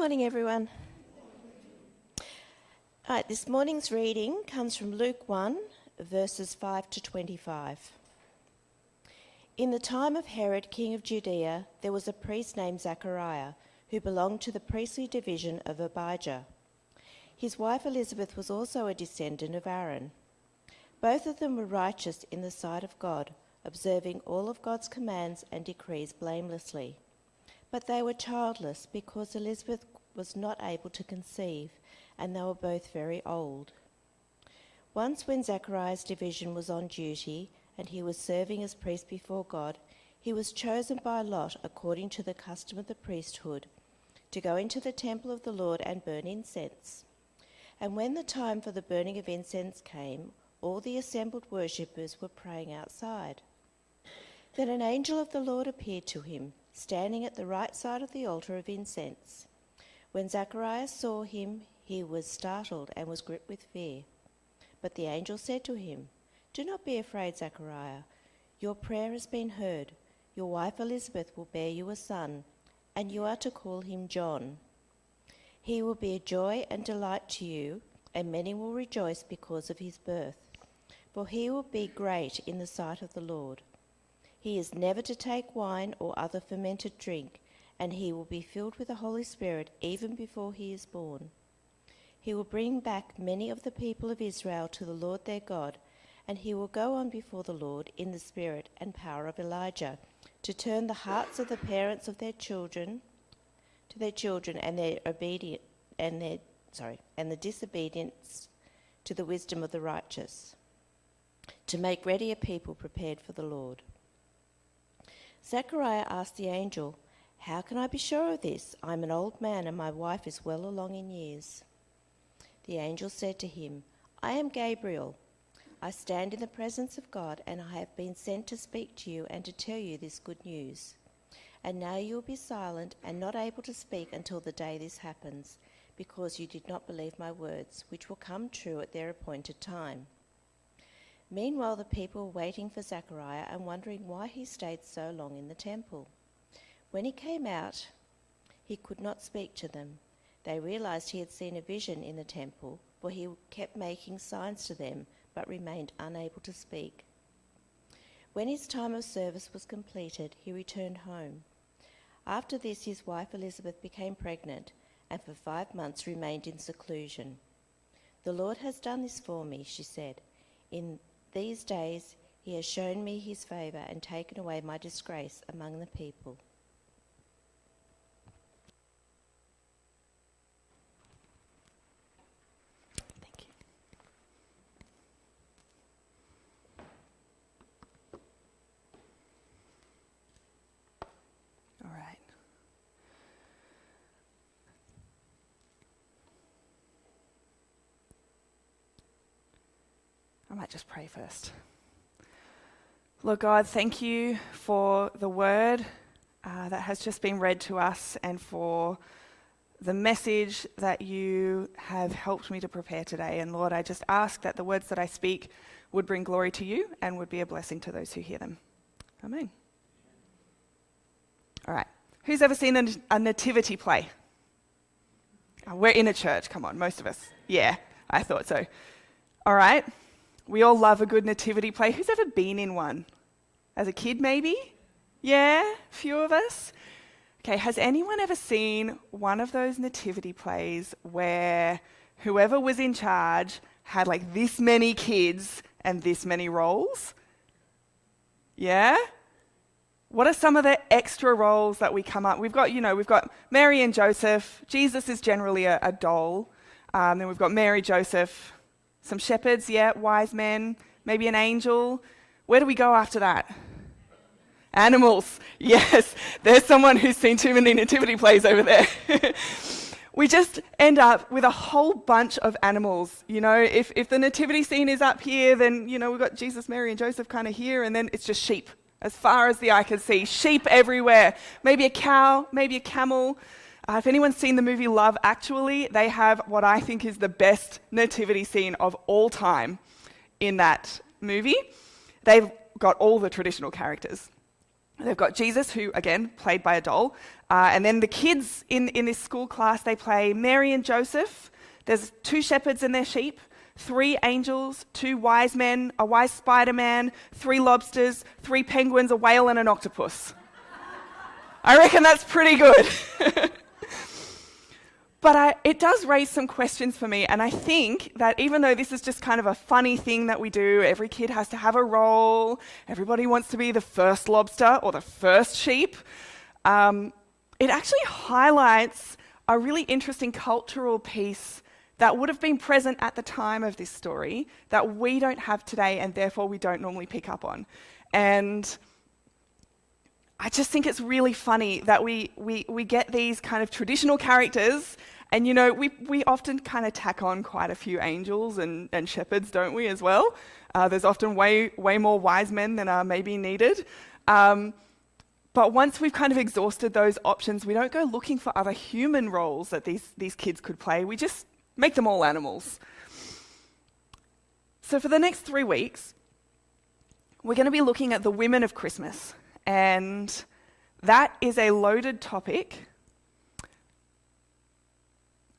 morning, 0.00 0.24
everyone. 0.24 0.66
All 3.06 3.16
right, 3.16 3.28
this 3.28 3.46
morning's 3.46 3.92
reading 3.92 4.44
comes 4.46 4.74
from 4.74 4.94
Luke 4.94 5.28
1, 5.28 5.58
verses 5.98 6.54
5 6.54 6.88
to 6.88 7.02
25. 7.02 7.92
In 9.58 9.70
the 9.70 9.78
time 9.78 10.16
of 10.16 10.24
Herod, 10.24 10.70
king 10.70 10.94
of 10.94 11.02
Judea, 11.02 11.66
there 11.82 11.92
was 11.92 12.08
a 12.08 12.14
priest 12.14 12.56
named 12.56 12.80
Zechariah 12.80 13.52
who 13.90 14.00
belonged 14.00 14.40
to 14.40 14.50
the 14.50 14.58
priestly 14.58 15.06
division 15.06 15.60
of 15.66 15.80
Abijah. 15.80 16.46
His 17.36 17.58
wife 17.58 17.84
Elizabeth 17.84 18.38
was 18.38 18.48
also 18.48 18.86
a 18.86 18.94
descendant 18.94 19.54
of 19.54 19.66
Aaron. 19.66 20.12
Both 21.02 21.26
of 21.26 21.40
them 21.40 21.58
were 21.58 21.66
righteous 21.66 22.24
in 22.30 22.40
the 22.40 22.50
sight 22.50 22.84
of 22.84 22.98
God, 22.98 23.34
observing 23.66 24.20
all 24.24 24.48
of 24.48 24.62
God's 24.62 24.88
commands 24.88 25.44
and 25.52 25.62
decrees 25.62 26.14
blamelessly. 26.14 26.96
But 27.70 27.86
they 27.86 28.02
were 28.02 28.14
childless 28.14 28.86
because 28.92 29.36
Elizabeth 29.36 29.89
was 30.14 30.36
not 30.36 30.62
able 30.62 30.90
to 30.90 31.04
conceive, 31.04 31.70
and 32.18 32.34
they 32.34 32.42
were 32.42 32.54
both 32.54 32.92
very 32.92 33.22
old. 33.24 33.72
Once, 34.92 35.26
when 35.26 35.42
Zechariah's 35.42 36.02
division 36.02 36.54
was 36.54 36.68
on 36.68 36.88
duty 36.88 37.50
and 37.78 37.88
he 37.88 38.02
was 38.02 38.18
serving 38.18 38.62
as 38.62 38.74
priest 38.74 39.08
before 39.08 39.44
God, 39.44 39.78
he 40.20 40.32
was 40.32 40.52
chosen 40.52 41.00
by 41.02 41.22
lot, 41.22 41.56
according 41.62 42.08
to 42.10 42.22
the 42.22 42.34
custom 42.34 42.78
of 42.78 42.88
the 42.88 42.94
priesthood, 42.94 43.66
to 44.30 44.40
go 44.40 44.56
into 44.56 44.80
the 44.80 44.92
temple 44.92 45.30
of 45.30 45.42
the 45.42 45.52
Lord 45.52 45.80
and 45.82 46.04
burn 46.04 46.26
incense. 46.26 47.04
And 47.80 47.96
when 47.96 48.14
the 48.14 48.22
time 48.22 48.60
for 48.60 48.72
the 48.72 48.82
burning 48.82 49.18
of 49.18 49.28
incense 49.28 49.80
came, 49.80 50.32
all 50.60 50.80
the 50.80 50.98
assembled 50.98 51.46
worshippers 51.50 52.20
were 52.20 52.28
praying 52.28 52.72
outside. 52.72 53.40
Then 54.56 54.68
an 54.68 54.82
angel 54.82 55.18
of 55.18 55.30
the 55.30 55.40
Lord 55.40 55.66
appeared 55.66 56.06
to 56.08 56.20
him 56.20 56.52
standing 56.72 57.24
at 57.24 57.34
the 57.36 57.46
right 57.46 57.74
side 57.74 58.02
of 58.02 58.12
the 58.12 58.26
altar 58.26 58.56
of 58.56 58.68
incense. 58.68 59.46
When 60.12 60.28
Zacharias 60.28 60.92
saw 60.92 61.22
him, 61.22 61.62
he 61.84 62.02
was 62.02 62.26
startled 62.26 62.90
and 62.96 63.06
was 63.06 63.20
gripped 63.20 63.48
with 63.48 63.62
fear. 63.62 64.02
But 64.82 64.94
the 64.94 65.06
angel 65.06 65.38
said 65.38 65.62
to 65.64 65.74
him, 65.74 66.08
Do 66.52 66.64
not 66.64 66.84
be 66.84 66.98
afraid, 66.98 67.36
Zechariah. 67.36 68.02
Your 68.58 68.74
prayer 68.74 69.12
has 69.12 69.26
been 69.26 69.50
heard. 69.50 69.92
Your 70.34 70.46
wife 70.46 70.80
Elizabeth 70.80 71.30
will 71.36 71.48
bear 71.52 71.68
you 71.68 71.90
a 71.90 71.96
son, 71.96 72.44
and 72.96 73.12
you 73.12 73.24
are 73.24 73.36
to 73.36 73.50
call 73.50 73.82
him 73.82 74.08
John. 74.08 74.58
He 75.62 75.82
will 75.82 75.94
be 75.94 76.14
a 76.14 76.20
joy 76.20 76.66
and 76.70 76.84
delight 76.84 77.28
to 77.30 77.44
you, 77.44 77.80
and 78.14 78.32
many 78.32 78.54
will 78.54 78.72
rejoice 78.72 79.22
because 79.22 79.70
of 79.70 79.78
his 79.78 79.98
birth. 79.98 80.36
For 81.12 81.26
he 81.26 81.50
will 81.50 81.62
be 81.62 81.86
great 81.86 82.40
in 82.46 82.58
the 82.58 82.66
sight 82.66 83.02
of 83.02 83.14
the 83.14 83.20
Lord. 83.20 83.62
He 84.38 84.58
is 84.58 84.74
never 84.74 85.02
to 85.02 85.14
take 85.14 85.54
wine 85.54 85.94
or 85.98 86.18
other 86.18 86.40
fermented 86.40 86.96
drink, 86.98 87.39
and 87.80 87.94
he 87.94 88.12
will 88.12 88.26
be 88.26 88.42
filled 88.42 88.76
with 88.76 88.88
the 88.88 88.96
Holy 88.96 89.24
Spirit 89.24 89.70
even 89.80 90.14
before 90.14 90.52
he 90.52 90.72
is 90.72 90.84
born. 90.84 91.30
He 92.20 92.34
will 92.34 92.44
bring 92.44 92.80
back 92.80 93.18
many 93.18 93.48
of 93.48 93.62
the 93.62 93.70
people 93.70 94.10
of 94.10 94.20
Israel 94.20 94.68
to 94.68 94.84
the 94.84 94.92
Lord 94.92 95.24
their 95.24 95.40
God, 95.40 95.78
and 96.28 96.36
he 96.38 96.52
will 96.52 96.68
go 96.68 96.94
on 96.94 97.08
before 97.08 97.42
the 97.42 97.54
Lord 97.54 97.90
in 97.96 98.12
the 98.12 98.18
spirit 98.18 98.68
and 98.76 98.94
power 98.94 99.26
of 99.26 99.38
Elijah, 99.38 99.98
to 100.42 100.52
turn 100.52 100.86
the 100.86 100.94
hearts 100.94 101.38
of 101.38 101.48
the 101.48 101.56
parents 101.56 102.06
of 102.06 102.18
their 102.18 102.32
children 102.34 103.00
to 103.88 103.98
their 103.98 104.12
children 104.12 104.56
and 104.56 104.78
their 104.78 104.98
obedient 105.04 105.60
and 105.98 106.22
their 106.22 106.38
sorry 106.72 106.98
and 107.16 107.30
the 107.30 107.36
disobedience 107.36 108.48
to 109.04 109.14
the 109.14 109.24
wisdom 109.24 109.62
of 109.62 109.72
the 109.72 109.80
righteous, 109.80 110.54
to 111.66 111.76
make 111.76 112.06
ready 112.06 112.30
a 112.30 112.36
people 112.36 112.74
prepared 112.74 113.20
for 113.20 113.32
the 113.32 113.42
Lord. 113.42 113.82
Zechariah 115.44 116.06
asked 116.08 116.36
the 116.36 116.48
angel, 116.48 116.98
How 117.44 117.62
can 117.62 117.78
I 117.78 117.86
be 117.86 117.96
sure 117.96 118.34
of 118.34 118.42
this? 118.42 118.76
I'm 118.82 119.02
an 119.02 119.10
old 119.10 119.40
man 119.40 119.66
and 119.66 119.74
my 119.74 119.90
wife 119.90 120.26
is 120.26 120.44
well 120.44 120.66
along 120.66 120.94
in 120.94 121.08
years. 121.08 121.64
The 122.64 122.76
angel 122.76 123.08
said 123.08 123.38
to 123.38 123.46
him, 123.46 123.82
I 124.22 124.32
am 124.32 124.50
Gabriel. 124.50 125.16
I 125.80 125.90
stand 125.90 126.34
in 126.34 126.40
the 126.40 126.46
presence 126.46 126.98
of 126.98 127.10
God, 127.10 127.40
and 127.46 127.62
I 127.62 127.78
have 127.78 127.96
been 127.96 128.14
sent 128.14 128.46
to 128.48 128.58
speak 128.58 128.94
to 128.96 129.10
you 129.10 129.26
and 129.30 129.42
to 129.46 129.52
tell 129.52 129.78
you 129.78 129.96
this 129.96 130.18
good 130.18 130.44
news. 130.44 130.96
And 131.64 131.80
now 131.80 131.96
you 131.96 132.16
will 132.16 132.22
be 132.22 132.36
silent 132.36 132.96
and 133.02 133.18
not 133.18 133.34
able 133.34 133.62
to 133.62 133.72
speak 133.72 134.12
until 134.12 134.40
the 134.40 134.52
day 134.52 134.76
this 134.76 134.98
happens, 134.98 135.56
because 135.96 136.38
you 136.38 136.46
did 136.46 136.68
not 136.68 136.86
believe 136.86 137.18
my 137.18 137.32
words, 137.32 137.84
which 137.88 138.10
will 138.10 138.16
come 138.16 138.50
true 138.50 138.80
at 138.80 138.92
their 138.92 139.08
appointed 139.08 139.58
time. 139.62 140.06
Meanwhile, 141.30 141.76
the 141.76 141.84
people 141.84 142.26
were 142.26 142.32
waiting 142.32 142.68
for 142.68 142.82
Zechariah 142.82 143.46
and 143.50 143.64
wondering 143.64 144.06
why 144.06 144.26
he 144.26 144.44
stayed 144.44 144.84
so 144.84 145.10
long 145.10 145.38
in 145.38 145.48
the 145.48 145.54
temple. 145.54 146.10
When 146.90 147.04
he 147.04 147.12
came 147.12 147.46
out, 147.46 147.88
he 148.64 148.76
could 148.76 149.00
not 149.00 149.22
speak 149.22 149.54
to 149.56 149.68
them. 149.68 149.98
They 150.44 150.58
realized 150.58 151.10
he 151.10 151.20
had 151.20 151.30
seen 151.30 151.56
a 151.56 151.60
vision 151.60 152.02
in 152.02 152.16
the 152.16 152.24
temple, 152.24 152.80
for 153.00 153.10
he 153.10 153.28
kept 153.50 153.76
making 153.76 154.18
signs 154.18 154.64
to 154.66 154.74
them, 154.74 155.06
but 155.34 155.48
remained 155.48 155.92
unable 155.98 156.40
to 156.42 156.52
speak. 156.52 157.04
When 158.32 158.48
his 158.48 158.66
time 158.66 158.94
of 158.94 159.04
service 159.04 159.50
was 159.52 159.64
completed, 159.66 160.34
he 160.38 160.52
returned 160.52 160.98
home. 160.98 161.44
After 162.26 162.58
this, 162.58 162.84
his 162.84 163.06
wife 163.06 163.34
Elizabeth 163.34 163.82
became 163.82 164.14
pregnant, 164.14 164.72
and 165.10 165.20
for 165.20 165.34
five 165.34 165.74
months 165.74 166.06
remained 166.06 166.46
in 166.46 166.58
seclusion. 166.58 167.38
The 168.24 168.32
Lord 168.32 168.58
has 168.58 168.78
done 168.78 169.02
this 169.02 169.18
for 169.18 169.44
me, 169.44 169.64
she 169.64 169.82
said. 169.82 170.20
In 170.70 170.98
these 171.32 171.64
days 171.64 172.16
he 172.42 172.54
has 172.54 172.64
shown 172.64 173.02
me 173.02 173.18
his 173.18 173.44
favour 173.44 173.84
and 173.88 174.02
taken 174.02 174.38
away 174.38 174.60
my 174.60 174.78
disgrace 174.78 175.42
among 175.52 175.80
the 175.80 175.86
people. 175.86 176.36
Might 200.70 200.74
just 200.74 200.86
pray 200.86 201.08
first. 201.08 201.50
Lord 203.24 203.40
God, 203.40 203.66
thank 203.66 204.00
you 204.00 204.38
for 204.52 205.10
the 205.18 205.28
word 205.28 205.84
uh, 206.44 206.68
that 206.68 206.82
has 206.82 207.00
just 207.00 207.20
been 207.22 207.40
read 207.40 207.60
to 207.62 207.76
us 207.78 208.16
and 208.22 208.40
for 208.40 208.96
the 209.80 209.92
message 209.92 210.68
that 210.78 211.02
you 211.02 211.68
have 211.76 212.12
helped 212.12 212.52
me 212.52 212.60
to 212.60 212.68
prepare 212.68 213.04
today. 213.04 213.40
And 213.40 213.52
Lord, 213.52 213.72
I 213.72 213.82
just 213.82 214.04
ask 214.08 214.42
that 214.42 214.54
the 214.54 214.62
words 214.62 214.86
that 214.90 214.98
I 215.00 215.06
speak 215.06 215.50
would 215.90 216.06
bring 216.06 216.22
glory 216.22 216.52
to 216.52 216.64
you 216.64 216.86
and 217.02 217.18
would 217.18 217.30
be 217.30 217.40
a 217.40 217.46
blessing 217.46 217.80
to 217.80 217.90
those 217.90 218.12
who 218.12 218.20
hear 218.20 218.38
them. 218.38 218.56
Amen. 219.24 219.50
All 221.66 221.74
right. 221.74 221.88
Who's 222.26 222.42
ever 222.42 222.54
seen 222.54 222.76
a, 222.76 222.86
a 223.10 223.18
nativity 223.18 223.76
play? 223.76 224.08
Oh, 225.66 225.74
we're 225.74 225.88
in 225.88 226.06
a 226.06 226.14
church, 226.14 226.48
come 226.48 226.64
on, 226.64 226.78
most 226.78 227.00
of 227.00 227.08
us. 227.08 227.28
Yeah, 227.48 227.74
I 228.08 228.22
thought 228.22 228.46
so. 228.46 228.64
All 229.44 229.54
right. 229.56 229.84
We 230.50 230.64
all 230.64 230.76
love 230.76 231.00
a 231.00 231.06
good 231.06 231.24
nativity 231.24 231.70
play. 231.70 231.92
Who's 231.92 232.08
ever 232.08 232.24
been 232.26 232.58
in 232.58 232.74
one? 232.74 233.06
As 233.76 233.86
a 233.86 233.92
kid, 233.92 234.20
maybe? 234.20 234.56
Yeah, 235.22 235.62
a 235.62 235.94
few 235.94 236.18
of 236.18 236.32
us. 236.32 236.72
Okay, 237.44 237.56
has 237.56 237.78
anyone 237.78 238.18
ever 238.18 238.34
seen 238.34 238.98
one 239.12 239.38
of 239.38 239.52
those 239.52 239.78
nativity 239.78 240.32
plays 240.32 240.92
where 241.02 241.78
whoever 242.24 242.58
was 242.58 242.80
in 242.80 242.94
charge 242.94 243.60
had 243.84 244.08
like 244.08 244.34
this 244.34 244.58
many 244.58 244.92
kids 244.92 245.62
and 245.82 246.02
this 246.02 246.26
many 246.26 246.48
roles? 246.48 247.14
Yeah? 248.56 248.96
What 250.08 250.26
are 250.26 250.34
some 250.34 250.56
of 250.56 250.64
the 250.64 250.80
extra 250.92 251.32
roles 251.32 251.78
that 251.78 251.94
we 251.94 252.02
come 252.02 252.26
up? 252.26 252.40
We've 252.40 252.50
got, 252.50 252.72
you 252.72 252.80
know, 252.80 252.96
we've 252.96 253.06
got 253.06 253.30
Mary 253.52 253.82
and 253.82 253.94
Joseph. 253.94 254.64
Jesus 254.66 255.08
is 255.08 255.20
generally 255.20 255.66
a, 255.66 255.78
a 255.80 255.92
doll. 255.92 256.50
Um, 256.92 257.20
then 257.20 257.28
we've 257.28 257.38
got 257.38 257.52
Mary, 257.52 257.80
Joseph, 257.80 258.52
some 259.02 259.18
shepherds, 259.18 259.68
yeah, 259.70 259.92
wise 259.96 260.34
men, 260.34 260.76
maybe 261.04 261.26
an 261.28 261.34
angel. 261.34 262.02
Where 262.46 262.60
do 262.60 262.66
we 262.66 262.74
go 262.74 262.94
after 262.94 263.20
that? 263.20 263.54
Animals. 264.72 265.40
Yes, 265.62 266.14
there's 266.42 266.64
someone 266.64 266.96
who's 266.96 267.18
seen 267.18 267.36
too 267.36 267.52
many 267.52 267.74
nativity 267.74 268.16
plays 268.16 268.46
over 268.46 268.62
there. 268.62 268.88
we 270.14 270.26
just 270.26 270.60
end 270.78 270.98
up 270.98 271.30
with 271.30 271.44
a 271.44 271.50
whole 271.50 271.92
bunch 271.92 272.38
of 272.38 272.56
animals. 272.62 273.24
You 273.28 273.42
know, 273.42 273.60
if, 273.60 273.92
if 273.94 274.08
the 274.08 274.18
nativity 274.18 274.62
scene 274.62 274.88
is 274.88 275.02
up 275.02 275.20
here, 275.20 275.54
then, 275.54 275.86
you 275.86 275.98
know, 275.98 276.10
we've 276.10 276.18
got 276.18 276.36
Jesus, 276.36 276.66
Mary, 276.66 276.88
and 276.88 276.98
Joseph 276.98 277.28
kind 277.28 277.46
of 277.46 277.54
here, 277.54 277.82
and 277.82 277.94
then 277.94 278.08
it's 278.14 278.24
just 278.24 278.42
sheep 278.42 278.70
as 279.02 279.14
far 279.14 279.48
as 279.48 279.58
the 279.58 279.70
eye 279.70 279.82
can 279.82 279.98
see. 279.98 280.24
Sheep 280.24 280.66
everywhere. 280.66 281.34
Maybe 281.62 281.84
a 281.84 281.90
cow, 281.90 282.46
maybe 282.52 282.76
a 282.76 282.80
camel. 282.80 283.38
Uh, 283.90 283.98
if 283.98 284.06
anyone's 284.06 284.36
seen 284.36 284.54
the 284.54 284.62
movie 284.62 284.86
Love 284.86 285.18
Actually, 285.24 285.88
they 285.88 286.08
have 286.08 286.40
what 286.46 286.62
I 286.62 286.78
think 286.78 287.04
is 287.04 287.18
the 287.18 287.28
best 287.28 287.80
nativity 287.90 288.44
scene 288.44 288.76
of 288.76 288.94
all 289.08 289.28
time 289.28 289.80
in 290.38 290.58
that 290.58 291.00
movie. 291.20 291.56
They've 292.22 292.52
got 292.78 292.96
all 292.98 293.18
the 293.18 293.28
traditional 293.28 293.72
characters. 293.72 294.30
They've 295.00 295.16
got 295.16 295.34
Jesus, 295.34 295.72
who, 295.72 295.90
again, 295.92 296.30
played 296.36 296.62
by 296.62 296.76
a 296.76 296.80
doll. 296.80 297.16
Uh, 297.50 297.70
and 297.72 297.84
then 297.84 297.98
the 297.98 298.06
kids 298.06 298.64
in, 298.68 298.90
in 298.90 299.06
this 299.06 299.18
school 299.18 299.48
class, 299.48 299.82
they 299.82 299.96
play 299.96 300.34
Mary 300.34 300.72
and 300.72 300.84
Joseph. 300.84 301.50
There's 301.86 302.12
two 302.22 302.42
shepherds 302.42 302.84
and 302.84 302.94
their 302.94 303.04
sheep, 303.04 303.40
three 303.74 304.16
angels, 304.22 304.86
two 304.92 305.16
wise 305.16 305.56
men, 305.56 305.90
a 305.98 306.04
wise 306.04 306.30
Spider 306.30 306.72
Man, 306.72 307.10
three 307.32 307.58
lobsters, 307.58 308.24
three 308.40 308.62
penguins, 308.62 309.10
a 309.10 309.16
whale, 309.16 309.48
and 309.48 309.58
an 309.58 309.66
octopus. 309.66 310.32
I 311.64 311.76
reckon 311.76 312.04
that's 312.04 312.22
pretty 312.22 312.54
good. 312.54 313.50
but 315.20 315.36
I, 315.36 315.54
it 315.64 315.78
does 315.78 316.06
raise 316.06 316.30
some 316.30 316.46
questions 316.46 316.96
for 316.96 317.06
me, 317.06 317.26
and 317.26 317.42
I 317.42 317.50
think 317.50 318.12
that 318.16 318.40
even 318.40 318.62
though 318.62 318.74
this 318.74 318.90
is 318.90 319.02
just 319.02 319.20
kind 319.20 319.38
of 319.38 319.46
a 319.46 319.54
funny 319.54 319.96
thing 319.96 320.26
that 320.28 320.40
we 320.40 320.48
do, 320.48 320.82
every 320.82 321.08
kid 321.08 321.30
has 321.30 321.48
to 321.48 321.56
have 321.56 321.76
a 321.76 321.84
role, 321.84 322.60
everybody 322.88 323.26
wants 323.26 323.48
to 323.48 323.56
be 323.56 323.70
the 323.70 323.80
first 323.82 324.28
lobster 324.28 324.78
or 324.82 324.92
the 324.92 325.00
first 325.00 325.56
sheep, 325.56 325.96
um, 326.64 327.12
it 327.58 327.68
actually 327.68 328.04
highlights 328.06 329.18
a 329.46 329.58
really 329.58 329.82
interesting 329.82 330.32
cultural 330.32 330.98
piece 330.98 331.62
that 331.98 332.16
would 332.16 332.30
have 332.30 332.40
been 332.40 332.56
present 332.56 332.96
at 333.00 333.14
the 333.14 333.22
time 333.22 333.62
of 333.62 333.76
this 333.76 333.90
story 333.90 334.48
that 334.70 334.96
we 334.96 335.18
don't 335.18 335.38
have 335.38 335.64
today 335.66 335.98
and 335.98 336.14
therefore 336.14 336.48
we 336.48 336.56
don't 336.56 336.80
normally 336.80 337.04
pick 337.04 337.28
up 337.28 337.44
on. 337.44 337.66
And 338.14 338.78
I 340.42 340.48
just 340.48 340.70
think 340.70 340.86
it's 340.86 341.00
really 341.00 341.34
funny 341.34 341.80
that 341.80 342.02
we, 342.02 342.30
we, 342.36 342.64
we 342.66 342.84
get 342.84 343.12
these 343.12 343.40
kind 343.40 343.62
of 343.62 343.70
traditional 343.70 344.16
characters, 344.16 344.96
and 345.30 345.46
you 345.46 345.52
know, 345.52 345.70
we, 345.70 345.90
we 346.06 346.24
often 346.24 346.58
kind 346.60 346.86
of 346.86 346.94
tack 346.94 347.22
on 347.22 347.42
quite 347.42 347.70
a 347.70 347.74
few 347.74 348.00
angels 348.00 348.56
and, 348.56 348.88
and 348.90 349.06
shepherds, 349.06 349.50
don't 349.50 349.74
we, 349.74 349.86
as 349.86 350.00
well? 350.00 350.34
Uh, 350.74 350.88
there's 350.88 351.04
often 351.04 351.34
way, 351.34 351.72
way 351.76 351.98
more 351.98 352.18
wise 352.18 352.50
men 352.50 352.76
than 352.76 352.88
are 352.88 353.04
maybe 353.04 353.36
needed. 353.36 353.84
Um, 354.28 354.72
but 355.52 355.74
once 355.74 356.00
we've 356.00 356.12
kind 356.12 356.32
of 356.32 356.38
exhausted 356.38 356.94
those 356.94 357.18
options, 357.22 357.66
we 357.66 357.74
don't 357.74 357.92
go 357.92 358.04
looking 358.04 358.38
for 358.38 358.56
other 358.56 358.72
human 358.72 359.28
roles 359.28 359.68
that 359.68 359.84
these, 359.84 360.08
these 360.16 360.34
kids 360.34 360.62
could 360.62 360.78
play. 360.78 361.04
We 361.04 361.16
just 361.16 361.46
make 361.76 361.96
them 361.96 362.06
all 362.06 362.24
animals. 362.24 362.80
So, 364.80 364.98
for 364.98 365.08
the 365.08 365.18
next 365.18 365.40
three 365.40 365.64
weeks, 365.64 366.14
we're 367.42 367.54
going 367.54 367.66
to 367.66 367.70
be 367.70 367.82
looking 367.82 368.14
at 368.14 368.22
the 368.22 368.30
women 368.30 368.62
of 368.62 368.74
Christmas. 368.74 369.34
And 369.66 370.44
that 371.02 371.36
is 371.40 371.58
a 371.58 371.70
loaded 371.70 372.20
topic. 372.20 372.86